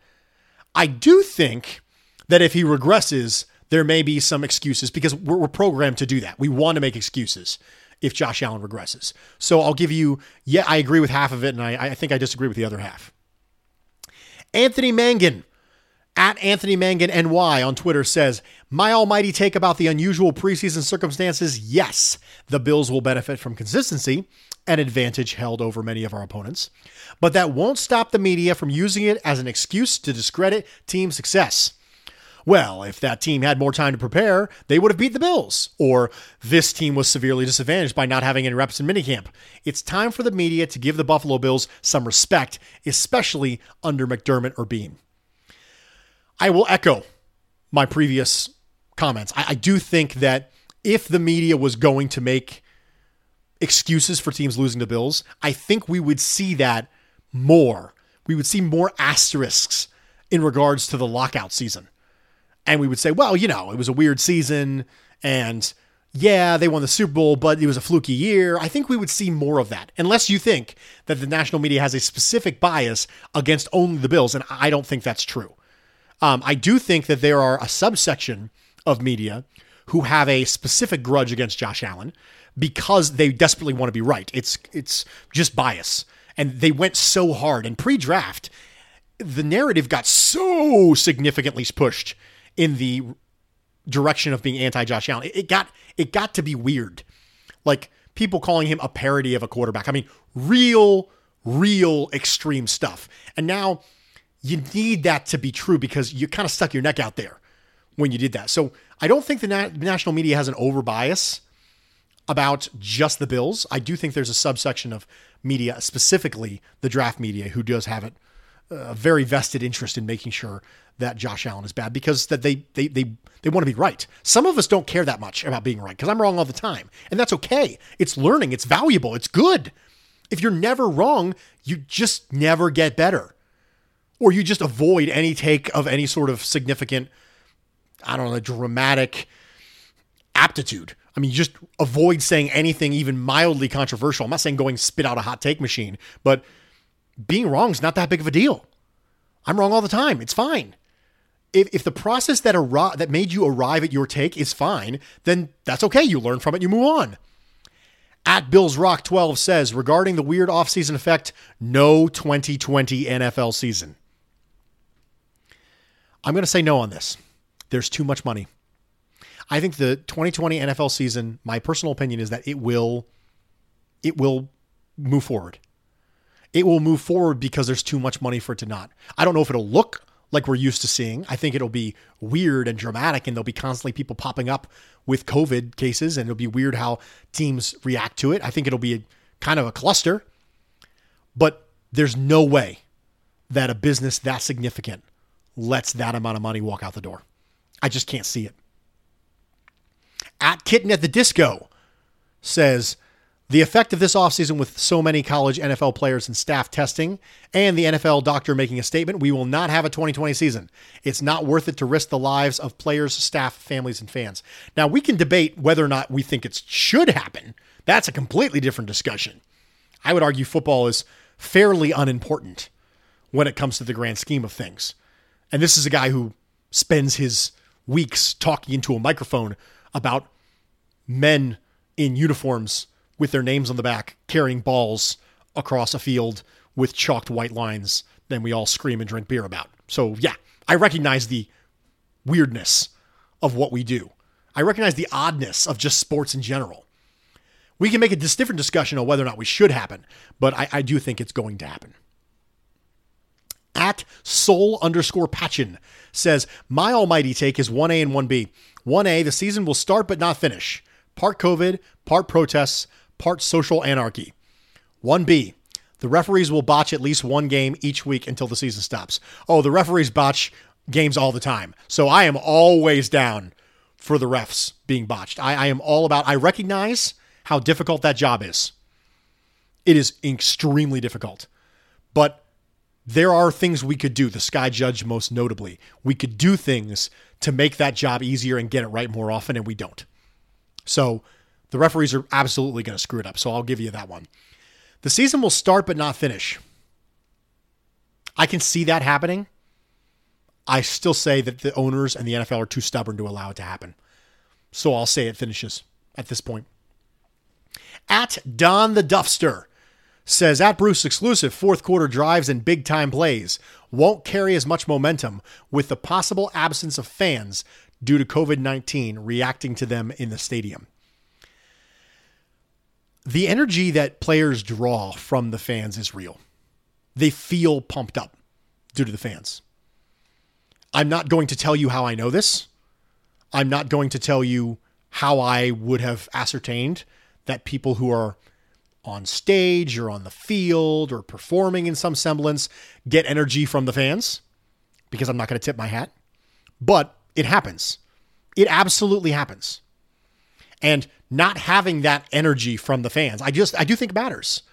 I 0.73 0.87
do 0.87 1.21
think 1.21 1.81
that 2.27 2.41
if 2.41 2.53
he 2.53 2.63
regresses, 2.63 3.45
there 3.69 3.83
may 3.83 4.01
be 4.01 4.19
some 4.19 4.43
excuses 4.43 4.89
because 4.89 5.13
we're, 5.13 5.37
we're 5.37 5.47
programmed 5.47 5.97
to 5.99 6.05
do 6.05 6.19
that. 6.21 6.39
We 6.39 6.49
want 6.49 6.75
to 6.75 6.81
make 6.81 6.95
excuses 6.95 7.59
if 8.01 8.13
Josh 8.13 8.41
Allen 8.41 8.61
regresses. 8.61 9.13
So 9.39 9.61
I'll 9.61 9.73
give 9.73 9.91
you, 9.91 10.19
yeah, 10.43 10.63
I 10.67 10.77
agree 10.77 10.99
with 10.99 11.09
half 11.09 11.31
of 11.31 11.43
it, 11.43 11.49
and 11.55 11.61
I, 11.63 11.87
I 11.87 11.95
think 11.95 12.11
I 12.11 12.17
disagree 12.17 12.47
with 12.47 12.57
the 12.57 12.65
other 12.65 12.79
half. 12.79 13.11
Anthony 14.53 14.91
Mangan 14.91 15.43
at 16.15 16.41
Anthony 16.43 16.75
Mangan 16.75 17.09
NY 17.09 17.61
on 17.61 17.75
Twitter 17.75 18.03
says, 18.03 18.41
My 18.69 18.91
almighty 18.91 19.31
take 19.31 19.55
about 19.55 19.77
the 19.77 19.87
unusual 19.87 20.33
preseason 20.33 20.81
circumstances 20.81 21.59
yes, 21.59 22.17
the 22.47 22.59
Bills 22.59 22.89
will 22.89 23.01
benefit 23.01 23.39
from 23.39 23.55
consistency, 23.55 24.27
an 24.67 24.79
advantage 24.79 25.35
held 25.35 25.61
over 25.61 25.83
many 25.83 26.03
of 26.03 26.13
our 26.13 26.23
opponents, 26.23 26.69
but 27.19 27.33
that 27.33 27.51
won't 27.51 27.77
stop 27.77 28.11
the 28.11 28.19
media 28.19 28.55
from 28.55 28.69
using 28.69 29.03
it 29.03 29.19
as 29.23 29.39
an 29.39 29.47
excuse 29.47 29.99
to 29.99 30.13
discredit 30.13 30.65
team 30.87 31.11
success. 31.11 31.73
Well, 32.47 32.83
if 32.83 32.99
that 32.99 33.21
team 33.21 33.41
had 33.41 33.57
more 33.57 33.71
time 33.71 33.93
to 33.93 33.97
prepare, 33.97 34.49
they 34.67 34.77
would 34.77 34.91
have 34.91 34.99
beat 34.99 35.13
the 35.13 35.19
Bills. 35.19 35.69
Or 35.79 36.11
this 36.41 36.71
team 36.73 36.93
was 36.93 37.07
severely 37.07 37.43
disadvantaged 37.43 37.95
by 37.95 38.05
not 38.05 38.21
having 38.21 38.45
any 38.45 38.53
reps 38.53 38.79
in 38.79 38.85
minicamp. 38.85 39.25
It's 39.63 39.81
time 39.81 40.11
for 40.11 40.21
the 40.21 40.29
media 40.29 40.67
to 40.67 40.77
give 40.77 40.95
the 40.95 41.03
Buffalo 41.03 41.39
Bills 41.39 41.67
some 41.81 42.05
respect, 42.05 42.59
especially 42.85 43.59
under 43.83 44.05
McDermott 44.05 44.53
or 44.59 44.65
Beane. 44.65 44.99
I 46.39 46.49
will 46.49 46.65
echo 46.69 47.03
my 47.71 47.85
previous 47.85 48.49
comments. 48.95 49.33
I, 49.35 49.45
I 49.49 49.55
do 49.55 49.79
think 49.79 50.15
that 50.15 50.51
if 50.83 51.07
the 51.07 51.19
media 51.19 51.57
was 51.57 51.75
going 51.75 52.09
to 52.09 52.21
make 52.21 52.63
excuses 53.61 54.19
for 54.19 54.31
teams 54.31 54.57
losing 54.57 54.79
to 54.79 54.87
Bills, 54.87 55.23
I 55.41 55.51
think 55.51 55.87
we 55.87 55.99
would 55.99 56.19
see 56.19 56.53
that 56.55 56.89
more. 57.31 57.93
We 58.27 58.35
would 58.35 58.45
see 58.45 58.61
more 58.61 58.91
asterisks 58.99 59.87
in 60.31 60.43
regards 60.43 60.87
to 60.87 60.97
the 60.97 61.07
lockout 61.07 61.51
season. 61.51 61.89
And 62.65 62.79
we 62.79 62.87
would 62.87 62.99
say, 62.99 63.11
well, 63.11 63.35
you 63.35 63.47
know, 63.47 63.71
it 63.71 63.77
was 63.77 63.87
a 63.87 63.93
weird 63.93 64.19
season 64.19 64.85
and 65.23 65.73
yeah, 66.17 66.55
they 66.55 66.69
won 66.69 66.81
the 66.81 66.87
Super 66.87 67.11
Bowl, 67.11 67.35
but 67.35 67.61
it 67.61 67.67
was 67.67 67.75
a 67.75 67.81
fluky 67.81 68.13
year. 68.13 68.57
I 68.57 68.69
think 68.69 68.87
we 68.87 68.95
would 68.95 69.09
see 69.09 69.29
more 69.29 69.59
of 69.59 69.67
that, 69.69 69.91
unless 69.97 70.29
you 70.29 70.39
think 70.39 70.75
that 71.07 71.19
the 71.19 71.27
national 71.27 71.59
media 71.59 71.81
has 71.81 71.93
a 71.93 71.99
specific 71.99 72.61
bias 72.61 73.05
against 73.33 73.67
only 73.73 73.97
the 73.97 74.07
Bills. 74.07 74.33
And 74.33 74.43
I 74.49 74.69
don't 74.69 74.85
think 74.85 75.03
that's 75.03 75.23
true. 75.23 75.55
Um, 76.21 76.41
I 76.45 76.55
do 76.55 76.79
think 76.79 77.07
that 77.07 77.21
there 77.21 77.41
are 77.41 77.61
a 77.61 77.67
subsection 77.67 78.49
of 78.85 79.01
media 79.01 79.43
who 79.87 80.01
have 80.01 80.27
a 80.27 80.45
specific 80.45 81.03
grudge 81.03 81.31
against 81.31 81.57
Josh 81.57 81.83
Allen 81.83 82.13
because 82.57 83.13
they 83.13 83.31
desperately 83.31 83.73
want 83.73 83.89
to 83.89 83.93
be 83.93 84.01
right. 84.01 84.31
It's 84.33 84.57
it's 84.71 85.05
just 85.33 85.55
bias. 85.55 86.05
And 86.37 86.59
they 86.59 86.71
went 86.71 86.95
so 86.95 87.33
hard 87.33 87.65
and 87.65 87.77
pre-draft 87.77 88.49
the 89.17 89.43
narrative 89.43 89.89
got 89.89 90.05
so 90.05 90.93
significantly 90.93 91.65
pushed 91.73 92.15
in 92.57 92.77
the 92.77 93.01
direction 93.87 94.33
of 94.33 94.41
being 94.41 94.57
anti 94.57 94.83
Josh 94.83 95.09
Allen. 95.09 95.27
It, 95.27 95.35
it 95.35 95.49
got 95.49 95.69
it 95.97 96.11
got 96.11 96.33
to 96.35 96.41
be 96.41 96.55
weird. 96.55 97.03
Like 97.63 97.91
people 98.15 98.39
calling 98.39 98.67
him 98.67 98.79
a 98.81 98.89
parody 98.89 99.35
of 99.35 99.43
a 99.43 99.47
quarterback. 99.47 99.87
I 99.87 99.91
mean, 99.91 100.07
real 100.33 101.09
real 101.43 102.09
extreme 102.11 102.67
stuff. 102.67 103.07
And 103.37 103.45
now 103.45 103.81
you 104.45 104.61
need 104.75 105.01
that 105.03 105.25
to 105.25 105.39
be 105.39 105.51
true 105.51 105.79
because 105.79 106.13
you 106.13 106.27
kind 106.27 106.45
of 106.45 106.51
stuck 106.51 106.73
your 106.73 106.83
neck 106.83 106.99
out 106.99 107.15
there 107.15 107.39
when 107.95 108.11
you 108.11 108.17
did 108.19 108.31
that. 108.33 108.51
So 108.51 108.71
I 109.01 109.07
don't 109.07 109.25
think 109.25 109.41
the 109.41 109.47
na- 109.47 109.69
national 109.75 110.13
media 110.13 110.35
has 110.35 110.47
an 110.47 110.53
over 110.55 110.83
bias 110.83 111.41
about 112.27 112.69
just 112.77 113.17
the 113.17 113.25
Bills. 113.25 113.65
I 113.71 113.79
do 113.79 113.95
think 113.95 114.13
there's 114.13 114.29
a 114.29 114.35
subsection 114.35 114.93
of 114.93 115.07
media, 115.43 115.81
specifically 115.81 116.61
the 116.81 116.89
draft 116.89 117.19
media, 117.19 117.49
who 117.49 117.63
does 117.63 117.85
have 117.87 118.03
it 118.03 118.13
uh, 118.71 118.75
a 118.75 118.93
very 118.93 119.23
vested 119.23 119.63
interest 119.63 119.97
in 119.97 120.05
making 120.05 120.31
sure 120.31 120.61
that 120.99 121.17
Josh 121.17 121.45
Allen 121.45 121.65
is 121.65 121.73
bad 121.73 121.91
because 121.91 122.27
that 122.27 122.43
they 122.43 122.63
they 122.75 122.87
they 122.87 123.11
they 123.41 123.49
want 123.49 123.65
to 123.65 123.71
be 123.71 123.77
right. 123.77 124.05
Some 124.21 124.45
of 124.45 124.59
us 124.59 124.67
don't 124.67 124.87
care 124.87 125.05
that 125.05 125.19
much 125.19 125.43
about 125.43 125.63
being 125.63 125.81
right 125.81 125.95
because 125.95 126.09
I'm 126.09 126.21
wrong 126.21 126.37
all 126.37 126.45
the 126.45 126.53
time, 126.53 126.89
and 127.09 127.19
that's 127.19 127.33
okay. 127.33 127.79
It's 127.97 128.15
learning. 128.15 128.53
It's 128.53 128.65
valuable. 128.65 129.15
It's 129.15 129.27
good. 129.27 129.71
If 130.29 130.41
you're 130.41 130.51
never 130.51 130.87
wrong, 130.87 131.35
you 131.63 131.77
just 131.77 132.31
never 132.31 132.69
get 132.69 132.95
better 132.95 133.34
or 134.19 134.31
you 134.31 134.43
just 134.43 134.61
avoid 134.61 135.09
any 135.09 135.33
take 135.33 135.73
of 135.75 135.87
any 135.87 136.05
sort 136.05 136.29
of 136.29 136.43
significant, 136.43 137.09
I 138.03 138.17
don't 138.17 138.31
know, 138.31 138.39
dramatic 138.39 139.27
aptitude. 140.33 140.95
I 141.15 141.19
mean, 141.19 141.31
you 141.31 141.37
just 141.37 141.51
avoid 141.79 142.21
saying 142.21 142.51
anything 142.51 142.91
even 142.93 143.17
mildly 143.17 143.69
controversial. 143.69 144.25
I'm 144.25 144.29
not 144.29 144.41
saying 144.41 144.57
going 144.57 144.77
spit 144.77 145.05
out 145.05 145.17
a 145.17 145.21
hot 145.21 145.41
take 145.41 145.61
machine, 145.61 145.97
but 146.23 146.43
being 147.27 147.47
wrong 147.49 147.71
is 147.71 147.81
not 147.81 147.95
that 147.95 148.09
big 148.09 148.19
of 148.19 148.27
a 148.27 148.31
deal. 148.31 148.65
I'm 149.45 149.59
wrong 149.59 149.71
all 149.71 149.81
the 149.81 149.87
time. 149.87 150.21
It's 150.21 150.33
fine. 150.33 150.75
If, 151.53 151.69
if 151.71 151.83
the 151.83 151.91
process 151.91 152.41
that 152.41 152.55
ar- 152.55 152.97
that 152.97 153.09
made 153.09 153.31
you 153.31 153.45
arrive 153.45 153.83
at 153.83 153.93
your 153.93 154.05
take 154.05 154.35
is 154.35 154.51
fine, 154.51 154.99
then 155.23 155.49
that's 155.63 155.83
okay. 155.83 156.03
You 156.03 156.19
learn 156.19 156.39
from 156.39 156.55
it, 156.55 156.61
you 156.61 156.67
move 156.67 156.85
on. 156.85 157.17
At 158.25 158.49
Bills 158.49 158.75
Rock 158.75 159.03
12 159.03 159.37
says 159.37 159.73
regarding 159.73 160.15
the 160.15 160.23
weird 160.23 160.49
offseason 160.49 160.95
effect, 160.95 161.31
no 161.59 162.07
2020 162.07 163.05
NFL 163.05 163.53
season. 163.53 163.95
I'm 166.25 166.33
going 166.33 166.43
to 166.43 166.47
say 166.47 166.63
no 166.63 166.79
on 166.79 166.89
this. 166.89 167.17
There's 167.69 167.89
too 167.89 168.03
much 168.03 168.25
money. 168.25 168.47
I 169.49 169.59
think 169.59 169.75
the 169.75 169.95
2020 169.95 170.59
NFL 170.59 170.89
season, 170.89 171.37
my 171.43 171.59
personal 171.59 171.91
opinion 171.91 172.19
is 172.19 172.31
that 172.31 172.47
it 172.47 172.55
will 172.55 173.05
it 174.01 174.17
will 174.17 174.49
move 174.97 175.23
forward. 175.23 175.59
It 176.51 176.65
will 176.65 176.79
move 176.79 177.01
forward 177.01 177.39
because 177.39 177.67
there's 177.67 177.83
too 177.83 177.99
much 177.99 178.21
money 178.21 178.39
for 178.39 178.53
it 178.53 178.59
to 178.59 178.65
not. 178.65 178.91
I 179.17 179.25
don't 179.25 179.33
know 179.33 179.41
if 179.41 179.49
it'll 179.49 179.67
look 179.67 180.03
like 180.31 180.47
we're 180.47 180.55
used 180.55 180.81
to 180.81 180.87
seeing. 180.87 181.25
I 181.29 181.35
think 181.35 181.53
it'll 181.53 181.69
be 181.69 181.95
weird 182.19 182.67
and 182.67 182.77
dramatic 182.77 183.27
and 183.27 183.35
there'll 183.35 183.43
be 183.43 183.51
constantly 183.51 183.91
people 183.91 184.15
popping 184.15 184.49
up 184.49 184.67
with 185.05 185.25
COVID 185.25 185.75
cases 185.75 186.17
and 186.17 186.27
it'll 186.27 186.35
be 186.35 186.47
weird 186.47 186.75
how 186.75 186.99
teams 187.31 187.75
react 187.83 188.17
to 188.17 188.31
it. 188.31 188.43
I 188.43 188.49
think 188.49 188.67
it'll 188.67 188.79
be 188.79 188.93
a, 188.93 189.03
kind 189.39 189.59
of 189.59 189.67
a 189.67 189.71
cluster. 189.71 190.23
But 191.35 191.67
there's 191.91 192.15
no 192.15 192.43
way 192.43 192.79
that 193.49 193.69
a 193.69 193.75
business 193.75 194.17
that 194.19 194.41
significant 194.41 195.03
lets 195.57 195.93
that 195.93 196.15
amount 196.15 196.35
of 196.35 196.41
money 196.41 196.61
walk 196.61 196.83
out 196.83 196.93
the 196.93 197.01
door. 197.01 197.23
I 197.81 197.89
just 197.89 198.07
can't 198.07 198.25
see 198.25 198.45
it. 198.45 198.55
At 200.41 200.65
Kitten 200.65 200.91
at 200.91 201.01
the 201.01 201.07
Disco 201.07 201.69
says 202.41 202.97
the 203.49 203.61
effect 203.61 203.93
of 203.93 203.99
this 203.99 204.15
offseason 204.15 204.57
with 204.57 204.77
so 204.77 205.01
many 205.01 205.21
college 205.21 205.59
NFL 205.59 205.93
players 205.93 206.27
and 206.27 206.35
staff 206.35 206.71
testing 206.71 207.19
and 207.53 207.77
the 207.77 207.85
NFL 207.85 208.23
doctor 208.23 208.55
making 208.55 208.79
a 208.79 208.83
statement, 208.83 209.19
we 209.19 209.31
will 209.31 209.45
not 209.45 209.69
have 209.69 209.85
a 209.85 209.89
2020 209.89 210.33
season. 210.33 210.69
It's 211.03 211.21
not 211.21 211.45
worth 211.45 211.67
it 211.67 211.77
to 211.77 211.85
risk 211.85 212.09
the 212.09 212.17
lives 212.17 212.59
of 212.59 212.77
players, 212.79 213.13
staff, 213.13 213.53
families, 213.53 214.01
and 214.01 214.09
fans. 214.09 214.41
Now, 214.75 214.87
we 214.87 214.99
can 214.99 215.15
debate 215.15 215.59
whether 215.59 215.85
or 215.85 215.87
not 215.87 216.09
we 216.09 216.23
think 216.23 216.43
it 216.43 216.63
should 216.65 217.09
happen. 217.09 217.53
That's 217.85 218.07
a 218.07 218.11
completely 218.11 218.59
different 218.59 218.87
discussion. 218.87 219.41
I 220.03 220.13
would 220.13 220.23
argue 220.23 220.45
football 220.45 220.87
is 220.87 221.05
fairly 221.37 221.91
unimportant 221.91 222.69
when 223.29 223.47
it 223.47 223.55
comes 223.55 223.77
to 223.77 223.83
the 223.83 223.93
grand 223.93 224.17
scheme 224.17 224.43
of 224.43 224.51
things. 224.51 224.95
And 225.55 225.63
this 225.63 225.77
is 225.77 225.85
a 225.85 225.89
guy 225.89 226.09
who 226.09 226.33
spends 226.69 227.15
his 227.15 227.53
weeks 227.87 228.33
talking 228.33 228.75
into 228.75 228.93
a 228.93 228.99
microphone 228.99 229.55
about 229.93 230.27
men 231.07 231.59
in 231.95 232.17
uniforms 232.17 232.87
with 233.17 233.31
their 233.31 233.41
names 233.41 233.69
on 233.69 233.77
the 233.77 233.81
back 233.81 234.17
carrying 234.27 234.59
balls 234.59 235.15
across 235.55 235.93
a 235.93 235.99
field 235.99 236.43
with 236.75 236.93
chalked 236.93 237.29
white 237.29 237.53
lines 237.53 238.03
then 238.27 238.41
we 238.41 238.51
all 238.51 238.65
scream 238.65 238.99
and 238.99 239.07
drink 239.07 239.29
beer 239.29 239.45
about. 239.45 239.69
So, 239.87 240.15
yeah, 240.19 240.33
I 240.67 240.75
recognize 240.75 241.27
the 241.27 241.47
weirdness 242.25 242.89
of 243.41 243.55
what 243.55 243.71
we 243.71 243.85
do. 243.85 244.09
I 244.57 244.61
recognize 244.61 244.95
the 244.95 245.07
oddness 245.09 245.65
of 245.65 245.77
just 245.77 245.99
sports 245.99 246.35
in 246.35 246.41
general. 246.41 246.85
We 247.79 247.89
can 247.89 248.01
make 248.01 248.11
a 248.11 248.17
different 248.17 248.57
discussion 248.57 248.97
on 248.97 249.07
whether 249.07 249.23
or 249.23 249.25
not 249.25 249.37
we 249.37 249.45
should 249.45 249.71
happen, 249.71 250.05
but 250.37 250.53
I, 250.53 250.67
I 250.73 250.81
do 250.81 250.99
think 250.99 251.21
it's 251.21 251.31
going 251.31 251.57
to 251.59 251.65
happen. 251.65 251.93
At 253.75 254.05
soul 254.23 254.79
underscore 254.81 255.27
patchin 255.27 255.77
says, 256.11 256.47
My 256.69 256.93
almighty 256.93 257.33
take 257.33 257.59
is 257.59 257.69
1A 257.69 258.01
and 258.01 258.11
1B. 258.11 258.49
1A, 258.85 259.23
the 259.23 259.31
season 259.31 259.65
will 259.65 259.73
start 259.73 260.07
but 260.07 260.19
not 260.19 260.37
finish. 260.37 260.83
Part 261.15 261.39
COVID, 261.39 261.79
part 262.05 262.27
protests, 262.27 262.87
part 263.17 263.41
social 263.41 263.83
anarchy. 263.83 264.33
1B, 265.03 265.53
the 265.99 266.07
referees 266.07 266.51
will 266.51 266.61
botch 266.61 266.93
at 266.93 267.01
least 267.01 267.23
one 267.23 267.47
game 267.47 267.75
each 267.81 268.05
week 268.05 268.27
until 268.27 268.47
the 268.47 268.55
season 268.55 268.81
stops. 268.81 269.19
Oh, 269.47 269.61
the 269.61 269.71
referees 269.71 270.09
botch 270.09 270.51
games 270.89 271.17
all 271.17 271.31
the 271.31 271.39
time. 271.39 271.73
So 271.87 272.07
I 272.07 272.25
am 272.25 272.37
always 272.37 273.09
down 273.09 273.53
for 273.97 274.17
the 274.17 274.27
refs 274.27 274.73
being 274.87 275.05
botched. 275.05 275.39
I, 275.39 275.55
I 275.55 275.67
am 275.67 275.81
all 275.81 276.05
about, 276.05 276.27
I 276.27 276.35
recognize 276.35 277.15
how 277.45 277.59
difficult 277.59 278.01
that 278.03 278.15
job 278.15 278.43
is. 278.43 278.71
It 279.85 279.97
is 279.97 280.13
extremely 280.23 280.99
difficult. 280.99 281.47
But 282.13 282.44
there 283.05 283.33
are 283.33 283.51
things 283.51 283.83
we 283.83 283.95
could 283.95 284.13
do, 284.13 284.29
the 284.29 284.39
Sky 284.39 284.69
Judge 284.69 285.05
most 285.05 285.31
notably. 285.31 285.79
We 286.03 286.15
could 286.15 286.37
do 286.37 286.55
things 286.55 287.09
to 287.41 287.51
make 287.51 287.77
that 287.77 287.95
job 287.95 288.23
easier 288.23 288.57
and 288.57 288.69
get 288.69 288.83
it 288.83 288.87
right 288.87 289.09
more 289.09 289.31
often, 289.31 289.55
and 289.55 289.67
we 289.67 289.75
don't. 289.75 290.05
So 290.85 291.21
the 291.69 291.77
referees 291.77 292.13
are 292.13 292.25
absolutely 292.31 292.83
going 292.83 292.95
to 292.95 293.01
screw 293.01 293.19
it 293.19 293.27
up. 293.27 293.37
So 293.37 293.51
I'll 293.51 293.63
give 293.63 293.79
you 293.79 293.91
that 293.91 294.09
one. 294.09 294.27
The 295.01 295.09
season 295.09 295.41
will 295.41 295.49
start 295.51 295.85
but 295.85 295.97
not 295.97 296.15
finish. 296.15 296.59
I 298.37 298.47
can 298.47 298.59
see 298.59 298.83
that 298.85 299.01
happening. 299.01 299.47
I 300.67 300.81
still 300.81 301.13
say 301.13 301.41
that 301.41 301.59
the 301.59 301.73
owners 301.75 302.15
and 302.15 302.27
the 302.27 302.33
NFL 302.33 302.63
are 302.63 302.65
too 302.65 302.81
stubborn 302.81 303.17
to 303.17 303.27
allow 303.27 303.51
it 303.51 303.55
to 303.57 303.63
happen. 303.63 303.93
So 304.71 304.93
I'll 304.93 305.05
say 305.05 305.27
it 305.27 305.37
finishes 305.37 305.83
at 306.15 306.27
this 306.27 306.41
point. 306.41 306.65
At 308.09 308.37
Don 308.55 308.93
the 308.93 309.03
Duffster 309.03 309.65
says 310.25 310.59
at 310.59 310.77
Bruce 310.77 311.05
exclusive 311.05 311.53
fourth 311.53 311.83
quarter 311.83 312.07
drives 312.07 312.49
and 312.49 312.65
big 312.65 312.83
time 312.83 313.11
plays 313.11 313.59
won't 313.91 314.25
carry 314.25 314.55
as 314.55 314.65
much 314.65 314.87
momentum 314.87 315.41
with 315.71 315.87
the 315.87 315.95
possible 315.95 316.51
absence 316.53 316.97
of 316.97 317.07
fans 317.07 317.63
due 318.03 318.17
to 318.17 318.25
COVID 318.25 318.57
19 318.57 319.19
reacting 319.19 319.75
to 319.75 319.85
them 319.85 320.11
in 320.17 320.29
the 320.29 320.37
stadium 320.37 320.87
the 323.25 323.47
energy 323.47 323.89
that 323.91 324.19
players 324.19 324.61
draw 324.61 325.11
from 325.11 325.49
the 325.49 325.57
fans 325.57 325.97
is 325.97 326.13
real. 326.13 326.39
They 327.15 327.31
feel 327.31 327.81
pumped 327.81 328.17
up 328.17 328.37
due 328.93 329.03
to 329.03 329.11
the 329.11 329.17
fans. 329.17 329.63
I'm 330.93 331.09
not 331.09 331.27
going 331.27 331.47
to 331.47 331.55
tell 331.55 331.75
you 331.75 331.89
how 331.89 332.05
I 332.05 332.15
know 332.15 332.29
this. 332.29 332.67
I'm 333.51 333.67
not 333.67 333.89
going 333.89 334.09
to 334.09 334.19
tell 334.19 334.43
you 334.43 334.77
how 335.09 335.39
I 335.39 335.71
would 335.71 336.01
have 336.01 336.29
ascertained 336.33 337.03
that 337.45 337.65
people 337.65 337.95
who 337.95 338.11
are 338.11 338.37
on 339.07 339.25
stage 339.25 339.97
or 339.97 340.09
on 340.09 340.23
the 340.23 340.31
field 340.31 341.11
or 341.11 341.21
performing 341.21 341.87
in 341.87 341.95
some 341.95 342.15
semblance 342.15 342.69
get 343.07 343.25
energy 343.25 343.65
from 343.65 343.85
the 343.85 343.93
fans 343.93 344.41
because 345.09 345.29
I'm 345.29 345.37
not 345.37 345.47
going 345.47 345.59
to 345.59 345.63
tip 345.63 345.77
my 345.77 345.87
hat. 345.87 346.11
But 346.81 347.15
it 347.35 347.45
happens. 347.45 347.99
It 348.55 348.67
absolutely 348.69 349.31
happens. 349.31 349.81
And 350.81 351.07
not 351.29 351.57
having 351.57 352.01
that 352.01 352.25
energy 352.31 352.77
from 352.77 353.01
the 353.01 353.09
fans, 353.09 353.41
I 353.41 353.51
just 353.51 353.79
I 353.79 353.83
do 353.83 353.95
think 353.95 354.13
matters. 354.13 354.63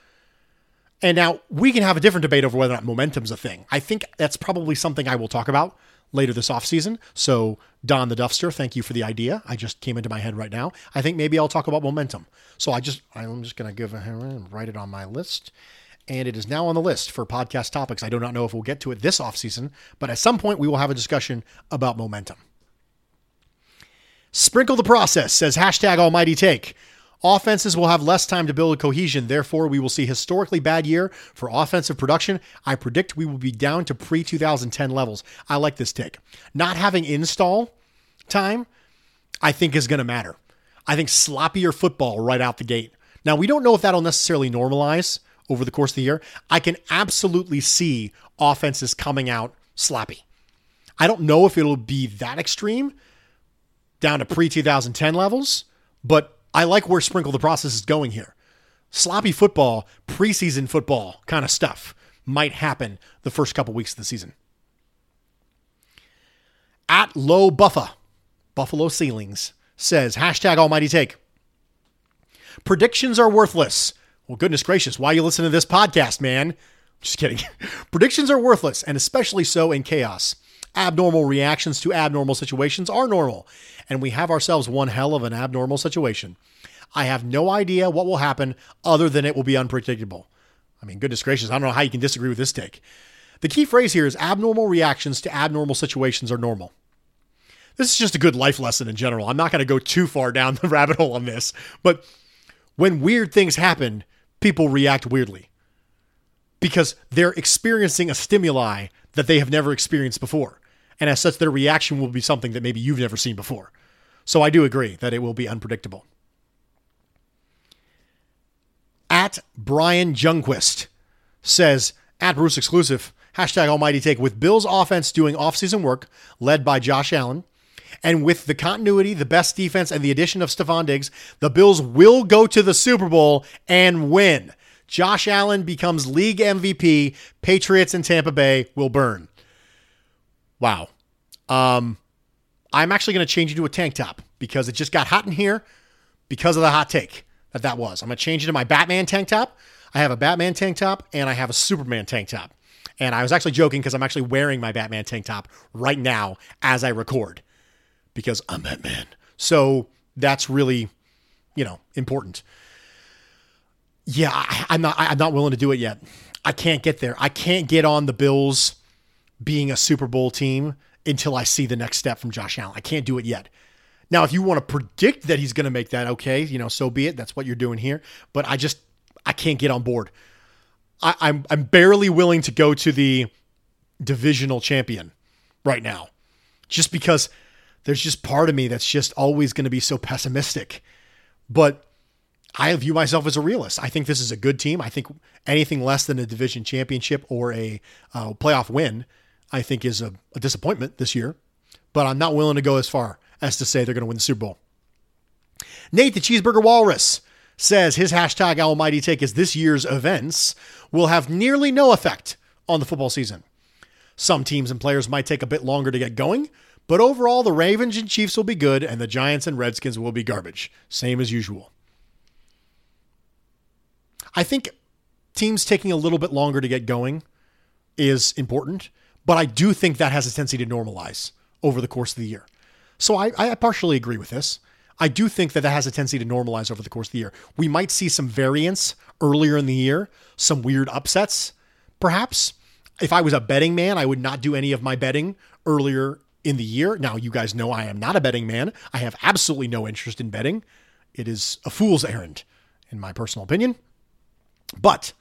And 1.00 1.16
now 1.16 1.40
we 1.50 1.72
can 1.72 1.82
have 1.82 1.96
a 1.96 2.00
different 2.00 2.22
debate 2.22 2.44
over 2.44 2.56
whether 2.56 2.72
or 2.72 2.76
not 2.76 2.84
momentum's 2.84 3.30
a 3.30 3.36
thing. 3.36 3.64
I 3.72 3.80
think 3.80 4.04
that's 4.18 4.36
probably 4.36 4.76
something 4.76 5.08
I 5.08 5.16
will 5.16 5.28
talk 5.28 5.48
about 5.48 5.76
later 6.12 6.32
this 6.32 6.48
offseason. 6.48 6.98
So, 7.14 7.58
Don 7.84 8.08
the 8.08 8.16
Duffster, 8.16 8.52
thank 8.54 8.76
you 8.76 8.82
for 8.82 8.92
the 8.92 9.02
idea. 9.02 9.42
I 9.46 9.56
just 9.56 9.80
came 9.80 9.96
into 9.96 10.08
my 10.08 10.20
head 10.20 10.36
right 10.36 10.52
now. 10.52 10.72
I 10.94 11.02
think 11.02 11.16
maybe 11.16 11.38
I'll 11.38 11.48
talk 11.48 11.66
about 11.66 11.82
momentum. 11.82 12.26
So 12.58 12.70
I 12.70 12.78
just 12.80 13.02
I'm 13.14 13.42
just 13.42 13.56
gonna 13.56 13.72
give 13.72 13.92
a 13.92 14.46
write 14.50 14.68
it 14.68 14.76
on 14.76 14.88
my 14.88 15.04
list. 15.04 15.50
And 16.08 16.28
it 16.28 16.36
is 16.36 16.48
now 16.48 16.66
on 16.66 16.74
the 16.74 16.80
list 16.80 17.10
for 17.10 17.24
podcast 17.24 17.70
topics. 17.70 18.02
I 18.02 18.08
do 18.08 18.20
not 18.20 18.34
know 18.34 18.44
if 18.44 18.52
we'll 18.52 18.62
get 18.62 18.80
to 18.80 18.90
it 18.90 19.02
this 19.02 19.18
offseason, 19.18 19.70
but 19.98 20.10
at 20.10 20.18
some 20.18 20.38
point 20.38 20.58
we 20.58 20.68
will 20.68 20.76
have 20.76 20.90
a 20.90 20.94
discussion 20.94 21.44
about 21.70 21.96
momentum. 21.96 22.36
Sprinkle 24.32 24.76
the 24.76 24.82
process, 24.82 25.32
says 25.32 25.56
hashtag 25.56 25.98
almighty 25.98 26.34
take. 26.34 26.74
Offenses 27.24 27.76
will 27.76 27.88
have 27.88 28.02
less 28.02 28.26
time 28.26 28.48
to 28.48 28.54
build 28.54 28.80
cohesion. 28.80 29.28
Therefore, 29.28 29.68
we 29.68 29.78
will 29.78 29.88
see 29.88 30.06
historically 30.06 30.58
bad 30.58 30.86
year 30.86 31.08
for 31.34 31.48
offensive 31.52 31.96
production. 31.96 32.40
I 32.66 32.74
predict 32.74 33.16
we 33.16 33.26
will 33.26 33.38
be 33.38 33.52
down 33.52 33.84
to 33.86 33.94
pre 33.94 34.24
2010 34.24 34.90
levels. 34.90 35.22
I 35.48 35.56
like 35.56 35.76
this 35.76 35.92
take. 35.92 36.18
Not 36.52 36.76
having 36.76 37.04
install 37.04 37.70
time, 38.28 38.66
I 39.40 39.52
think, 39.52 39.76
is 39.76 39.86
going 39.86 39.98
to 39.98 40.04
matter. 40.04 40.36
I 40.86 40.96
think 40.96 41.08
sloppier 41.08 41.72
football 41.72 42.18
right 42.18 42.40
out 42.40 42.58
the 42.58 42.64
gate. 42.64 42.92
Now, 43.24 43.36
we 43.36 43.46
don't 43.46 43.62
know 43.62 43.74
if 43.76 43.82
that'll 43.82 44.00
necessarily 44.00 44.50
normalize 44.50 45.20
over 45.48 45.64
the 45.64 45.70
course 45.70 45.92
of 45.92 45.96
the 45.96 46.02
year. 46.02 46.20
I 46.50 46.58
can 46.58 46.76
absolutely 46.90 47.60
see 47.60 48.12
offenses 48.38 48.94
coming 48.94 49.30
out 49.30 49.54
sloppy. 49.76 50.24
I 50.98 51.06
don't 51.06 51.20
know 51.20 51.46
if 51.46 51.56
it'll 51.56 51.76
be 51.76 52.08
that 52.08 52.38
extreme, 52.38 52.94
down 54.00 54.18
to 54.18 54.24
pre 54.24 54.48
2010 54.48 55.14
levels, 55.14 55.66
but 56.02 56.38
I 56.54 56.64
like 56.64 56.88
where 56.88 57.00
Sprinkle 57.00 57.32
the 57.32 57.38
Process 57.38 57.74
is 57.74 57.84
going 57.84 58.12
here. 58.12 58.34
Sloppy 58.90 59.32
football, 59.32 59.86
preseason 60.06 60.68
football 60.68 61.22
kind 61.26 61.44
of 61.44 61.50
stuff 61.50 61.94
might 62.26 62.52
happen 62.52 62.98
the 63.22 63.30
first 63.30 63.54
couple 63.54 63.74
weeks 63.74 63.92
of 63.92 63.96
the 63.96 64.04
season. 64.04 64.34
At 66.88 67.16
Low 67.16 67.50
Buffa, 67.50 67.92
Buffalo 68.54 68.88
Ceilings, 68.88 69.54
says 69.76 70.16
hashtag 70.16 70.58
almighty 70.58 70.88
take. 70.88 71.16
Predictions 72.64 73.18
are 73.18 73.30
worthless. 73.30 73.94
Well, 74.28 74.36
goodness 74.36 74.62
gracious, 74.62 74.98
why 74.98 75.12
you 75.12 75.22
listening 75.22 75.46
to 75.46 75.52
this 75.52 75.64
podcast, 75.64 76.20
man? 76.20 76.54
Just 77.00 77.18
kidding. 77.18 77.40
Predictions 77.90 78.30
are 78.30 78.38
worthless, 78.38 78.82
and 78.82 78.96
especially 78.96 79.44
so 79.44 79.72
in 79.72 79.82
chaos. 79.82 80.36
Abnormal 80.74 81.24
reactions 81.24 81.80
to 81.80 81.92
abnormal 81.92 82.34
situations 82.34 82.88
are 82.88 83.06
normal, 83.06 83.46
and 83.88 84.00
we 84.00 84.10
have 84.10 84.30
ourselves 84.30 84.68
one 84.68 84.88
hell 84.88 85.14
of 85.14 85.22
an 85.22 85.32
abnormal 85.32 85.78
situation. 85.78 86.36
I 86.94 87.04
have 87.04 87.24
no 87.24 87.50
idea 87.50 87.90
what 87.90 88.06
will 88.06 88.18
happen 88.18 88.54
other 88.84 89.08
than 89.08 89.24
it 89.24 89.36
will 89.36 89.42
be 89.42 89.56
unpredictable. 89.56 90.28
I 90.82 90.86
mean, 90.86 90.98
goodness 90.98 91.22
gracious, 91.22 91.50
I 91.50 91.54
don't 91.54 91.62
know 91.62 91.72
how 91.72 91.82
you 91.82 91.90
can 91.90 92.00
disagree 92.00 92.28
with 92.28 92.38
this 92.38 92.52
take. 92.52 92.82
The 93.40 93.48
key 93.48 93.64
phrase 93.64 93.92
here 93.92 94.06
is 94.06 94.16
abnormal 94.16 94.66
reactions 94.66 95.20
to 95.22 95.34
abnormal 95.34 95.74
situations 95.74 96.30
are 96.32 96.38
normal. 96.38 96.72
This 97.76 97.90
is 97.90 97.98
just 97.98 98.14
a 98.14 98.18
good 98.18 98.36
life 98.36 98.58
lesson 98.58 98.88
in 98.88 98.96
general. 98.96 99.28
I'm 99.28 99.36
not 99.36 99.50
going 99.50 99.60
to 99.60 99.64
go 99.64 99.78
too 99.78 100.06
far 100.06 100.32
down 100.32 100.54
the 100.62 100.68
rabbit 100.68 100.96
hole 100.96 101.14
on 101.14 101.24
this, 101.24 101.52
but 101.82 102.04
when 102.76 103.00
weird 103.00 103.32
things 103.32 103.56
happen, 103.56 104.04
people 104.40 104.68
react 104.68 105.06
weirdly 105.06 105.50
because 106.60 106.94
they're 107.10 107.32
experiencing 107.32 108.10
a 108.10 108.14
stimuli 108.14 108.86
that 109.12 109.26
they 109.26 109.38
have 109.38 109.50
never 109.50 109.72
experienced 109.72 110.20
before. 110.20 110.60
And 111.00 111.10
as 111.10 111.20
such, 111.20 111.38
their 111.38 111.50
reaction 111.50 112.00
will 112.00 112.08
be 112.08 112.20
something 112.20 112.52
that 112.52 112.62
maybe 112.62 112.80
you've 112.80 112.98
never 112.98 113.16
seen 113.16 113.36
before. 113.36 113.72
So 114.24 114.42
I 114.42 114.50
do 114.50 114.64
agree 114.64 114.96
that 115.00 115.12
it 115.12 115.20
will 115.20 115.34
be 115.34 115.48
unpredictable. 115.48 116.06
At 119.10 119.38
Brian 119.56 120.14
Jungquist 120.14 120.86
says, 121.42 121.92
at 122.20 122.36
Bruce 122.36 122.56
Exclusive, 122.56 123.12
hashtag 123.36 123.68
Almighty 123.68 124.00
Take, 124.00 124.18
with 124.18 124.40
Bills 124.40 124.66
offense 124.68 125.12
doing 125.12 125.34
offseason 125.34 125.82
work 125.82 126.08
led 126.40 126.64
by 126.64 126.78
Josh 126.78 127.12
Allen, 127.12 127.44
and 128.02 128.24
with 128.24 128.46
the 128.46 128.54
continuity, 128.54 129.14
the 129.14 129.24
best 129.24 129.56
defense, 129.56 129.90
and 129.90 130.02
the 130.02 130.10
addition 130.10 130.40
of 130.40 130.48
Stefon 130.48 130.86
Diggs, 130.86 131.10
the 131.40 131.50
Bills 131.50 131.82
will 131.82 132.24
go 132.24 132.46
to 132.46 132.62
the 132.62 132.74
Super 132.74 133.08
Bowl 133.08 133.44
and 133.68 134.10
win. 134.10 134.52
Josh 134.86 135.28
Allen 135.28 135.62
becomes 135.62 136.06
league 136.06 136.38
MVP. 136.38 137.14
Patriots 137.40 137.94
in 137.94 138.02
Tampa 138.02 138.32
Bay 138.32 138.66
will 138.74 138.88
burn. 138.88 139.28
Wow. 140.62 140.90
Um, 141.48 141.98
I'm 142.72 142.92
actually 142.92 143.14
going 143.14 143.26
to 143.26 143.30
change 143.32 143.50
into 143.50 143.64
a 143.64 143.68
tank 143.68 143.94
top 143.94 144.22
because 144.38 144.68
it 144.68 144.76
just 144.76 144.92
got 144.92 145.08
hot 145.08 145.26
in 145.26 145.32
here 145.32 145.64
because 146.28 146.56
of 146.56 146.62
the 146.62 146.70
hot 146.70 146.88
take 146.88 147.26
that 147.50 147.62
that 147.62 147.76
was. 147.76 148.00
I'm 148.00 148.08
going 148.08 148.16
to 148.16 148.22
change 148.22 148.44
it 148.44 148.46
to 148.46 148.52
my 148.52 148.62
Batman 148.62 149.04
tank 149.04 149.26
top. 149.26 149.58
I 149.92 149.98
have 149.98 150.12
a 150.12 150.16
Batman 150.16 150.54
tank 150.54 150.76
top 150.76 151.02
and 151.12 151.28
I 151.28 151.32
have 151.32 151.50
a 151.50 151.52
Superman 151.52 152.06
tank 152.06 152.28
top. 152.28 152.54
And 153.00 153.12
I 153.12 153.22
was 153.22 153.32
actually 153.32 153.50
joking 153.50 153.80
because 153.80 153.92
I'm 153.92 154.04
actually 154.04 154.22
wearing 154.22 154.60
my 154.60 154.70
Batman 154.70 155.04
tank 155.04 155.26
top 155.26 155.48
right 155.72 155.98
now 155.98 156.36
as 156.62 156.84
I 156.84 156.90
record 156.90 157.42
because 158.14 158.40
I'm 158.48 158.62
Batman. 158.62 159.06
So 159.36 159.88
that's 160.16 160.48
really, 160.48 160.88
you 161.56 161.64
know, 161.64 161.80
important. 161.94 162.44
Yeah, 164.04 164.30
I, 164.32 164.66
I'm 164.70 164.80
not. 164.80 164.94
I'm 164.96 165.18
not 165.18 165.32
willing 165.32 165.52
to 165.52 165.56
do 165.56 165.72
it 165.72 165.80
yet. 165.80 166.02
I 166.44 166.52
can't 166.52 166.82
get 166.82 166.98
there. 166.98 167.16
I 167.18 167.28
can't 167.28 167.68
get 167.68 167.84
on 167.84 168.06
the 168.06 168.12
Bills 168.12 168.76
being 169.42 169.70
a 169.70 169.76
Super 169.76 170.06
Bowl 170.06 170.30
team 170.30 170.74
until 171.04 171.36
I 171.36 171.44
see 171.44 171.66
the 171.66 171.76
next 171.76 171.98
step 171.98 172.18
from 172.18 172.30
Josh 172.30 172.58
Allen. 172.58 172.74
I 172.76 172.80
can't 172.80 173.04
do 173.04 173.18
it 173.18 173.24
yet. 173.24 173.48
Now, 174.10 174.24
if 174.24 174.32
you 174.32 174.42
want 174.42 174.58
to 174.58 174.62
predict 174.62 175.26
that 175.26 175.38
he's 175.38 175.52
going 175.52 175.64
to 175.64 175.70
make 175.70 175.88
that, 175.88 176.06
okay, 176.06 176.42
you 176.42 176.58
know, 176.58 176.68
so 176.68 176.90
be 176.90 177.06
it. 177.06 177.16
That's 177.16 177.34
what 177.34 177.46
you're 177.46 177.56
doing 177.56 177.78
here. 177.78 178.02
But 178.32 178.46
I 178.46 178.56
just, 178.56 178.78
I 179.24 179.32
can't 179.32 179.58
get 179.58 179.70
on 179.70 179.82
board. 179.82 180.10
I, 181.02 181.14
I'm, 181.20 181.46
I'm 181.50 181.64
barely 181.64 182.10
willing 182.10 182.42
to 182.42 182.50
go 182.50 182.74
to 182.74 182.92
the 182.92 183.26
divisional 184.02 184.60
champion 184.60 185.12
right 185.64 185.82
now, 185.82 186.08
just 186.68 186.92
because 186.92 187.30
there's 187.84 188.00
just 188.00 188.22
part 188.22 188.48
of 188.48 188.54
me 188.54 188.68
that's 188.68 188.88
just 188.88 189.12
always 189.14 189.52
going 189.52 189.64
to 189.64 189.70
be 189.70 189.80
so 189.80 189.96
pessimistic. 189.96 190.82
But 191.48 191.84
I 192.56 192.74
view 192.76 192.92
myself 192.92 193.26
as 193.26 193.36
a 193.36 193.40
realist. 193.40 193.82
I 193.82 193.88
think 193.88 194.06
this 194.06 194.20
is 194.20 194.30
a 194.30 194.36
good 194.36 194.58
team. 194.58 194.80
I 194.80 194.90
think 194.90 195.06
anything 195.46 195.82
less 195.82 196.04
than 196.04 196.18
a 196.18 196.26
division 196.26 196.64
championship 196.64 197.24
or 197.28 197.52
a 197.52 197.80
uh, 198.12 198.34
playoff 198.34 198.68
win, 198.68 199.06
I 199.52 199.62
think 199.62 199.84
is 199.84 200.00
a, 200.00 200.14
a 200.34 200.40
disappointment 200.40 200.98
this 200.98 201.14
year. 201.14 201.36
But 201.92 202.06
I'm 202.06 202.18
not 202.18 202.34
willing 202.34 202.56
to 202.56 202.62
go 202.62 202.76
as 202.76 202.88
far 202.88 203.18
as 203.40 203.56
to 203.58 203.64
say 203.64 203.84
they're 203.84 203.94
going 203.94 204.02
to 204.02 204.06
win 204.06 204.16
the 204.16 204.22
Super 204.22 204.40
Bowl. 204.40 204.58
Nate 205.90 206.14
the 206.14 206.20
Cheeseburger 206.20 206.62
Walrus 206.62 207.20
says 207.56 207.96
his 207.96 208.12
hashtag 208.12 208.58
Almighty 208.58 209.00
Take 209.00 209.22
is 209.22 209.34
this 209.34 209.54
year's 209.54 209.84
events 209.84 210.54
will 210.90 211.08
have 211.08 211.28
nearly 211.28 211.70
no 211.70 211.92
effect 211.92 212.36
on 212.68 212.80
the 212.80 212.86
football 212.86 213.10
season. 213.10 213.44
Some 214.16 214.44
teams 214.44 214.70
and 214.70 214.80
players 214.80 215.08
might 215.08 215.26
take 215.26 215.42
a 215.42 215.46
bit 215.46 215.64
longer 215.64 215.90
to 215.90 215.98
get 215.98 216.14
going, 216.14 216.50
but 216.86 217.00
overall 217.00 217.42
the 217.42 217.52
Ravens 217.52 217.96
and 217.96 218.08
Chiefs 218.08 218.36
will 218.36 218.44
be 218.44 218.54
good 218.54 218.82
and 218.82 219.00
the 219.00 219.06
Giants 219.06 219.46
and 219.46 219.58
Redskins 219.58 219.98
will 219.98 220.12
be 220.12 220.24
garbage, 220.24 220.72
same 220.88 221.20
as 221.20 221.30
usual. 221.30 221.72
I 224.34 224.42
think 224.42 224.70
teams 225.34 225.64
taking 225.64 225.92
a 225.92 225.96
little 225.96 226.18
bit 226.18 226.32
longer 226.32 226.60
to 226.60 226.68
get 226.68 226.86
going 226.86 227.22
is 227.96 228.32
important, 228.32 228.88
but 229.24 229.36
I 229.36 229.44
do 229.44 229.72
think 229.72 229.98
that 229.98 230.12
has 230.12 230.26
a 230.26 230.34
tendency 230.34 230.58
to 230.58 230.66
normalize 230.66 231.32
over 231.62 231.80
the 231.80 231.88
course 231.88 232.12
of 232.12 232.18
the 232.18 232.26
year. 232.26 232.46
So 232.98 233.16
I, 233.16 233.32
I 233.36 233.54
partially 233.54 233.96
agree 233.96 234.16
with 234.16 234.30
this. 234.30 234.60
I 234.98 235.08
do 235.08 235.28
think 235.28 235.52
that 235.52 235.62
that 235.62 235.70
has 235.70 235.86
a 235.86 235.90
tendency 235.90 236.18
to 236.18 236.24
normalize 236.24 236.70
over 236.70 236.82
the 236.82 236.90
course 236.90 237.08
of 237.08 237.12
the 237.12 237.18
year. 237.18 237.32
We 237.56 237.66
might 237.66 237.90
see 237.90 238.08
some 238.08 238.28
variance 238.28 238.94
earlier 239.20 239.56
in 239.56 239.66
the 239.66 239.74
year, 239.74 240.08
some 240.36 240.62
weird 240.62 240.88
upsets, 240.90 241.52
perhaps. 241.98 242.54
If 243.00 243.12
I 243.12 243.20
was 243.20 243.32
a 243.32 243.40
betting 243.40 243.74
man, 243.74 243.98
I 243.98 244.06
would 244.06 244.20
not 244.20 244.40
do 244.40 244.54
any 244.54 244.70
of 244.72 244.82
my 244.82 244.94
betting 244.94 245.34
earlier 245.66 246.20
in 246.44 246.56
the 246.56 246.64
year. 246.64 246.96
Now, 246.96 247.16
you 247.16 247.30
guys 247.30 247.54
know 247.54 247.72
I 247.72 247.84
am 247.84 247.98
not 247.98 248.16
a 248.16 248.20
betting 248.20 248.46
man. 248.46 248.72
I 248.92 248.98
have 248.98 249.16
absolutely 249.22 249.68
no 249.68 249.88
interest 249.88 250.20
in 250.20 250.30
betting. 250.30 250.62
It 251.14 251.26
is 251.26 251.58
a 251.64 251.70
fool's 251.70 252.04
errand, 252.04 252.44
in 252.90 253.00
my 253.00 253.12
personal 253.12 253.44
opinion. 253.44 253.76
But 254.80 255.12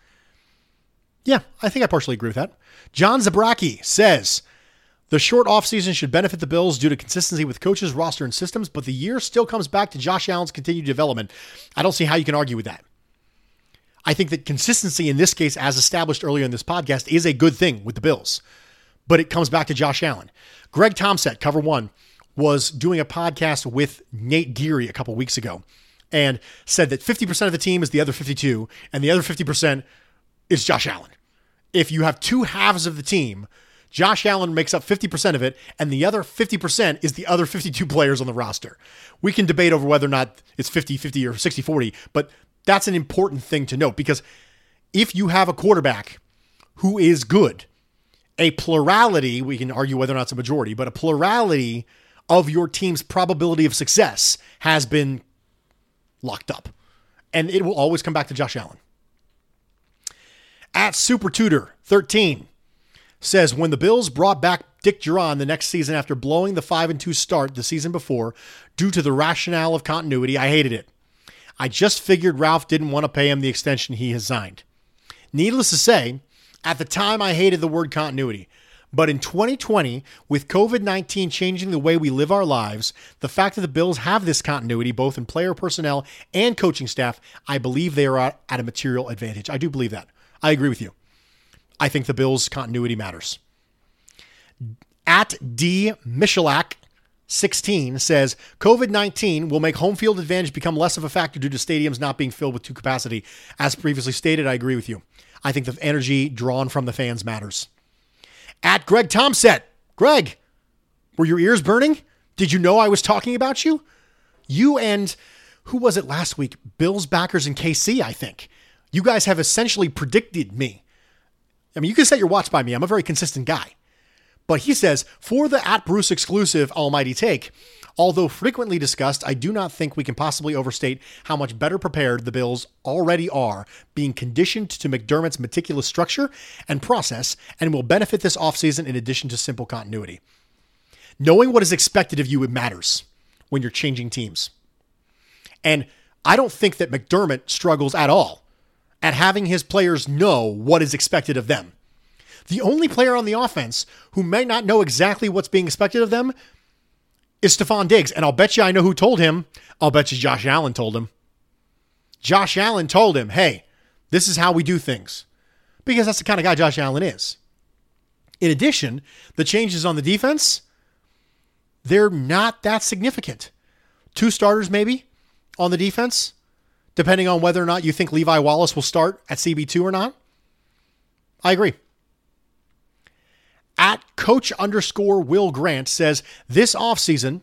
yeah, 1.24 1.40
I 1.62 1.70
think 1.70 1.84
I 1.84 1.88
partially 1.88 2.14
agree 2.14 2.30
with 2.30 2.36
that. 2.36 2.54
John 2.92 3.20
Zabraki 3.20 3.84
says 3.84 4.42
the 5.10 5.20
short 5.20 5.48
offseason 5.48 5.94
should 5.94 6.12
benefit 6.12 6.40
the 6.40 6.48
Bills 6.48 6.80
due 6.80 6.90
to 6.90 6.96
consistency 6.96 7.46
with 7.46 7.60
coaches, 7.60 7.94
roster, 7.94 8.24
and 8.24 8.34
systems, 8.34 8.70
but 8.70 8.86
the 8.86 8.94
year 8.94 9.20
still 9.20 9.46
comes 9.46 9.68
back 9.68 9.92
to 9.92 9.98
Josh 9.98 10.30
Allen's 10.30 10.52
continued 10.52 10.86
development. 10.86 11.32
I 11.76 11.84
don't 11.84 11.92
see 11.92 12.06
how 12.06 12.16
you 12.16 12.26
can 12.26 12.36
argue 12.36 12.56
with 12.56 12.66
that. 12.66 12.84
I 14.06 14.14
think 14.14 14.30
that 14.32 14.46
consistency 14.46 15.10
in 15.10 15.18
this 15.18 15.34
case, 15.34 15.58
as 15.58 15.78
established 15.78 16.24
earlier 16.24 16.46
in 16.46 16.52
this 16.52 16.64
podcast, 16.64 17.08
is 17.08 17.26
a 17.26 17.34
good 17.34 17.56
thing 17.56 17.84
with 17.84 17.96
the 17.96 18.02
Bills, 18.02 18.42
but 19.08 19.20
it 19.20 19.30
comes 19.30 19.50
back 19.50 19.68
to 19.68 19.74
Josh 19.74 20.02
Allen. 20.02 20.32
Greg 20.72 20.96
Thompson, 20.96 21.36
cover 21.36 21.60
one, 21.60 21.90
was 22.36 22.72
doing 22.72 23.00
a 23.00 23.06
podcast 23.06 23.66
with 23.66 24.02
Nate 24.12 24.54
Geary 24.54 24.88
a 24.88 24.94
couple 24.94 25.14
weeks 25.16 25.38
ago 25.38 25.64
and 26.12 26.40
said 26.66 26.90
that 26.90 27.02
50% 27.02 27.46
of 27.46 27.52
the 27.52 27.58
team 27.58 27.84
is 27.84 27.90
the 27.92 28.02
other 28.02 28.14
52 28.14 28.68
and 28.92 29.04
the 29.04 29.12
other 29.12 29.22
50% 29.22 29.84
is 30.52 30.64
Josh 30.64 30.86
Allen. 30.86 31.12
If 31.74 31.92
you 31.92 32.04
have 32.04 32.20
two 32.20 32.44
halves 32.44 32.86
of 32.86 32.98
the 32.98 33.04
team, 33.04 33.48
Josh 33.90 34.26
Allen 34.26 34.54
makes 34.54 34.74
up 34.74 34.84
50% 34.84 35.36
of 35.36 35.42
it, 35.42 35.58
and 35.80 35.92
the 35.92 36.06
other 36.06 36.24
50% 36.24 37.04
is 37.04 37.14
the 37.14 37.26
other 37.28 37.46
52 37.46 37.86
players 37.86 38.22
on 38.22 38.28
the 38.28 38.34
roster. 38.34 38.78
We 39.22 39.34
can 39.34 39.46
debate 39.46 39.74
over 39.74 39.88
whether 39.88 40.06
or 40.06 40.10
not 40.10 40.42
it's 40.58 40.70
50 40.70 40.98
50 40.98 41.28
or 41.28 41.36
60 41.36 41.62
40, 41.62 41.94
but 42.14 42.30
that's 42.66 42.88
an 42.88 42.96
important 42.96 43.44
thing 43.44 43.66
to 43.68 43.78
note 43.78 43.96
because 43.96 44.22
if 44.94 45.16
you 45.16 45.30
have 45.30 45.50
a 45.50 45.54
quarterback 45.54 46.20
who 46.76 46.98
is 46.98 47.24
good, 47.24 47.66
a 48.38 48.52
plurality, 48.52 49.42
we 49.42 49.58
can 49.58 49.72
argue 49.72 49.98
whether 49.98 50.14
or 50.14 50.18
not 50.18 50.24
it's 50.24 50.32
a 50.32 50.36
majority, 50.36 50.74
but 50.74 50.88
a 50.88 50.92
plurality 50.92 51.86
of 52.30 52.50
your 52.50 52.68
team's 52.68 53.04
probability 53.04 53.66
of 53.66 53.76
success 53.76 54.38
has 54.60 54.86
been 54.86 55.22
locked 56.22 56.50
up. 56.50 56.70
And 57.34 57.50
it 57.50 57.64
will 57.64 57.74
always 57.74 58.02
come 58.02 58.14
back 58.14 58.28
to 58.28 58.34
Josh 58.34 58.56
Allen. 58.56 58.78
At 60.74 60.96
Super 60.96 61.30
Tutor 61.30 61.76
13 61.84 62.48
says 63.20 63.54
when 63.54 63.72
the 63.72 63.78
Bills 63.78 64.10
brought 64.10 64.42
back 64.42 64.64
Dick 64.82 65.02
Jauron 65.02 65.38
the 65.38 65.46
next 65.46 65.68
season 65.68 65.96
after 65.96 66.16
blowing 66.16 66.56
the 66.56 66.62
5 66.62 66.90
and 66.90 67.00
2 67.00 67.14
start 67.14 67.54
the 67.56 67.64
season 67.64 67.92
before 67.92 68.34
due 68.78 68.90
to 68.92 69.02
the 69.02 69.12
rationale 69.12 69.76
of 69.76 69.84
continuity, 69.84 70.38
I 70.38 70.48
hated 70.48 70.72
it. 70.72 70.90
I 71.60 71.68
just 71.68 72.02
figured 72.02 72.40
Ralph 72.40 72.68
didn't 72.68 72.92
want 72.92 73.04
to 73.04 73.10
pay 73.10 73.30
him 73.30 73.42
the 73.42 73.50
extension 73.50 73.96
he 73.96 74.12
has 74.12 74.26
signed. 74.26 74.64
Needless 75.32 75.70
to 75.70 75.78
say, 75.78 76.22
at 76.64 76.78
the 76.78 76.86
time 76.86 77.22
I 77.22 77.34
hated 77.34 77.62
the 77.62 77.68
word 77.68 77.92
continuity. 77.92 78.48
But 78.94 79.10
in 79.10 79.20
2020, 79.20 80.04
with 80.28 80.48
COVID 80.48 80.82
19 80.82 81.30
changing 81.30 81.72
the 81.72 81.80
way 81.80 81.96
we 81.96 82.10
live 82.10 82.32
our 82.32 82.44
lives, 82.44 82.94
the 83.20 83.30
fact 83.30 83.56
that 83.56 83.62
the 83.62 83.68
Bills 83.68 84.00
have 84.00 84.26
this 84.26 84.42
continuity, 84.42 84.92
both 84.92 85.18
in 85.18 85.26
player 85.26 85.54
personnel 85.54 86.06
and 86.34 86.58
coaching 86.58 86.88
staff, 86.88 87.22
I 87.48 87.58
believe 87.58 87.96
they 87.96 88.08
are 88.08 88.18
at 88.18 88.40
a 88.50 88.64
material 88.64 89.10
advantage. 89.10 89.50
I 89.50 89.58
do 89.58 89.70
believe 89.70 89.92
that. 89.92 90.08
I 90.42 90.52
agree 90.52 90.70
with 90.70 90.82
you. 90.82 90.94
I 91.80 91.90
think 91.90 92.06
the 92.06 92.14
Bills' 92.14 92.50
continuity 92.50 92.96
matters. 92.96 93.40
At 95.08 95.34
D. 95.56 95.94
Michalak 96.08 96.74
16 97.28 97.98
says 98.00 98.36
COVID 98.60 98.90
19 98.90 99.48
will 99.48 99.60
make 99.60 99.78
home 99.78 99.96
field 99.96 100.20
advantage 100.20 100.54
become 100.54 100.76
less 100.76 100.98
of 100.98 101.04
a 101.04 101.10
factor 101.10 101.40
due 101.40 101.50
to 101.50 101.58
stadiums 101.58 102.00
not 102.00 102.18
being 102.18 102.30
filled 102.30 102.54
with 102.54 102.64
two 102.64 102.74
capacity. 102.74 103.24
As 103.58 103.74
previously 103.74 104.12
stated, 104.12 104.46
I 104.46 104.54
agree 104.54 104.76
with 104.76 104.90
you. 104.90 105.02
I 105.44 105.52
think 105.52 105.66
the 105.66 105.78
energy 105.82 106.30
drawn 106.30 106.70
from 106.70 106.86
the 106.86 106.94
fans 106.94 107.26
matters 107.26 107.70
at 108.64 108.86
Greg 108.86 109.10
Tomset. 109.10 109.64
Greg, 109.96 110.38
were 111.18 111.26
your 111.26 111.40
ears 111.40 111.62
burning? 111.62 112.00
Did 112.36 112.52
you 112.52 112.60
know 112.60 112.80
I 112.80 112.90
was 112.90 113.02
talking 113.02 113.36
about 113.36 113.66
you? 113.66 113.84
You 114.48 114.78
and 114.78 115.16
who 115.66 115.78
was 115.78 115.98
it 115.98 116.06
last 116.06 116.38
week? 116.38 116.56
Bills 116.78 117.06
backers 117.06 117.48
and 117.48 117.56
KC, 117.56 118.02
I 118.02 118.12
think. 118.12 118.50
You 118.92 119.02
guys 119.02 119.26
have 119.26 119.40
essentially 119.40 119.90
predicted 119.90 120.52
me. 120.58 120.84
I 121.76 121.80
mean, 121.80 121.90
you 121.90 121.96
can 121.96 122.06
set 122.06 122.20
your 122.20 122.28
watch 122.28 122.52
by 122.52 122.64
me. 122.64 122.74
I'm 122.74 122.84
a 122.84 122.88
very 122.88 123.04
consistent 123.04 123.46
guy. 123.46 123.76
But 124.48 124.62
he 124.62 124.74
says, 124.74 125.06
for 125.20 125.48
the 125.48 125.66
at 125.66 125.86
Bruce 125.86 126.12
exclusive 126.12 126.72
Almighty 126.74 127.14
Take, 127.14 127.52
Although 127.98 128.28
frequently 128.28 128.80
discussed, 128.80 129.24
I 129.26 129.34
do 129.34 129.52
not 129.52 129.72
think 129.72 129.96
we 129.96 130.04
can 130.04 130.16
possibly 130.16 130.56
overstate 130.56 131.02
how 131.26 131.36
much 131.36 131.58
better 131.58 131.78
prepared 131.78 132.26
the 132.26 132.32
Bills 132.32 132.68
already 132.86 133.30
are, 133.30 133.66
being 133.96 134.14
conditioned 134.14 134.70
to 134.72 134.90
McDermott's 134.90 135.40
meticulous 135.40 135.86
structure 135.86 136.32
and 136.68 136.82
process, 136.82 137.36
and 137.60 137.74
will 137.74 137.84
benefit 137.84 138.22
this 138.22 138.38
offseason 138.38 138.86
in 138.86 138.96
addition 138.96 139.30
to 139.30 139.38
simple 139.38 139.66
continuity. 139.66 140.20
Knowing 141.20 141.52
what 141.52 141.64
is 141.64 141.72
expected 141.72 142.20
of 142.20 142.28
you, 142.28 142.44
it 142.44 142.50
matters 142.50 143.04
when 143.50 143.62
you're 143.62 143.70
changing 143.70 144.10
teams. 144.10 144.52
And 145.64 145.86
I 146.24 146.36
don't 146.36 146.52
think 146.52 146.78
that 146.78 146.92
McDermott 146.92 147.50
struggles 147.50 147.94
at 147.94 148.10
all 148.10 148.41
at 149.02 149.14
having 149.14 149.48
his 149.48 149.64
players 149.64 150.08
know 150.08 150.46
what 150.46 150.82
is 150.82 150.94
expected 150.94 151.38
of 151.38 151.48
them. 151.48 151.74
The 152.48 152.62
only 152.62 152.88
player 152.88 153.16
on 153.16 153.26
the 153.26 153.34
offense 153.34 153.86
who 154.12 154.24
may 154.24 154.46
not 154.46 154.66
know 154.66 154.82
exactly 154.82 155.30
what's 155.30 155.48
being 155.48 155.68
expected 155.68 156.02
of 156.02 156.10
them 156.10 156.34
is 157.42 157.56
Stefon 157.56 157.88
Diggs. 157.88 158.12
And 158.12 158.26
I'll 158.26 158.32
bet 158.32 158.58
you 158.58 158.64
I 158.64 158.72
know 158.72 158.84
who 158.84 158.94
told 158.94 159.20
him. 159.20 159.46
I'll 159.80 159.92
bet 159.92 160.12
you 160.12 160.18
Josh 160.18 160.46
Allen 160.46 160.74
told 160.74 160.96
him. 160.96 161.10
Josh 162.20 162.58
Allen 162.58 162.88
told 162.88 163.18
him, 163.18 163.30
hey, 163.30 163.66
this 164.10 164.28
is 164.28 164.38
how 164.38 164.52
we 164.52 164.64
do 164.64 164.78
things. 164.78 165.26
Because 165.86 166.06
that's 166.06 166.20
the 166.20 166.24
kind 166.24 166.40
of 166.40 166.44
guy 166.44 166.56
Josh 166.56 166.78
Allen 166.78 167.04
is. 167.04 167.38
In 168.40 168.52
addition, 168.52 169.02
the 169.36 169.44
changes 169.44 169.86
on 169.86 169.96
the 169.96 170.02
defense, 170.02 170.62
they're 171.84 172.10
not 172.10 172.64
that 172.64 172.84
significant. 172.84 173.52
Two 174.14 174.30
starters, 174.30 174.70
maybe, 174.70 175.06
on 175.58 175.72
the 175.72 175.78
defense, 175.78 176.34
depending 176.96 177.28
on 177.28 177.42
whether 177.42 177.62
or 177.62 177.66
not 177.66 177.84
you 177.84 177.92
think 177.92 178.12
Levi 178.12 178.40
Wallace 178.40 178.76
will 178.76 178.84
start 178.84 179.22
at 179.30 179.38
CB2 179.38 179.82
or 179.82 179.92
not. 179.92 180.16
I 181.44 181.52
agree. 181.52 181.74
At 183.78 184.04
coach 184.16 184.52
underscore 184.54 185.22
Will 185.22 185.52
Grant 185.52 185.88
says 185.88 186.22
this 186.48 186.76
offseason 186.76 187.42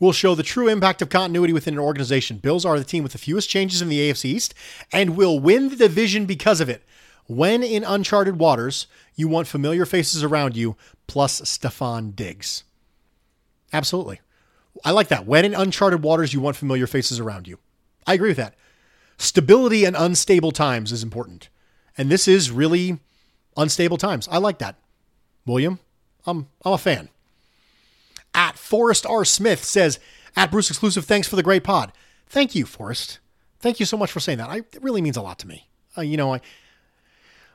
will 0.00 0.12
show 0.12 0.34
the 0.34 0.42
true 0.42 0.68
impact 0.68 1.02
of 1.02 1.08
continuity 1.08 1.52
within 1.52 1.74
an 1.74 1.80
organization. 1.80 2.38
Bills 2.38 2.64
are 2.64 2.78
the 2.78 2.84
team 2.84 3.02
with 3.02 3.12
the 3.12 3.18
fewest 3.18 3.48
changes 3.48 3.82
in 3.82 3.88
the 3.88 4.10
AFC 4.10 4.26
East 4.26 4.54
and 4.92 5.16
will 5.16 5.38
win 5.38 5.68
the 5.68 5.76
division 5.76 6.26
because 6.26 6.60
of 6.60 6.68
it. 6.68 6.84
When 7.26 7.62
in 7.62 7.84
uncharted 7.84 8.38
waters, 8.38 8.86
you 9.14 9.28
want 9.28 9.48
familiar 9.48 9.84
faces 9.84 10.24
around 10.24 10.56
you, 10.56 10.76
plus 11.06 11.40
Stefon 11.42 12.16
Diggs. 12.16 12.64
Absolutely. 13.72 14.20
I 14.84 14.92
like 14.92 15.08
that. 15.08 15.26
When 15.26 15.44
in 15.44 15.54
uncharted 15.54 16.02
waters, 16.02 16.32
you 16.32 16.40
want 16.40 16.56
familiar 16.56 16.86
faces 16.86 17.20
around 17.20 17.46
you. 17.46 17.58
I 18.06 18.14
agree 18.14 18.30
with 18.30 18.38
that. 18.38 18.54
Stability 19.18 19.84
and 19.84 19.96
unstable 19.96 20.52
times 20.52 20.92
is 20.92 21.02
important. 21.02 21.48
And 21.98 22.08
this 22.08 22.28
is 22.28 22.52
really 22.52 23.00
unstable 23.56 23.96
times. 23.96 24.28
I 24.30 24.38
like 24.38 24.58
that. 24.58 24.76
William, 25.44 25.80
I'm, 26.24 26.46
I'm 26.64 26.74
a 26.74 26.78
fan. 26.78 27.08
At 28.32 28.56
Forrest 28.56 29.04
R. 29.04 29.24
Smith 29.24 29.64
says, 29.64 29.98
at 30.36 30.52
Bruce 30.52 30.70
Exclusive, 30.70 31.04
thanks 31.04 31.26
for 31.26 31.34
the 31.34 31.42
great 31.42 31.64
pod. 31.64 31.92
Thank 32.28 32.54
you, 32.54 32.64
Forrest. 32.64 33.18
Thank 33.58 33.80
you 33.80 33.86
so 33.86 33.96
much 33.96 34.12
for 34.12 34.20
saying 34.20 34.38
that. 34.38 34.50
I, 34.50 34.58
it 34.58 34.82
really 34.82 35.02
means 35.02 35.16
a 35.16 35.22
lot 35.22 35.40
to 35.40 35.48
me. 35.48 35.68
Uh, 35.96 36.02
you 36.02 36.16
know, 36.16 36.34
I, 36.34 36.40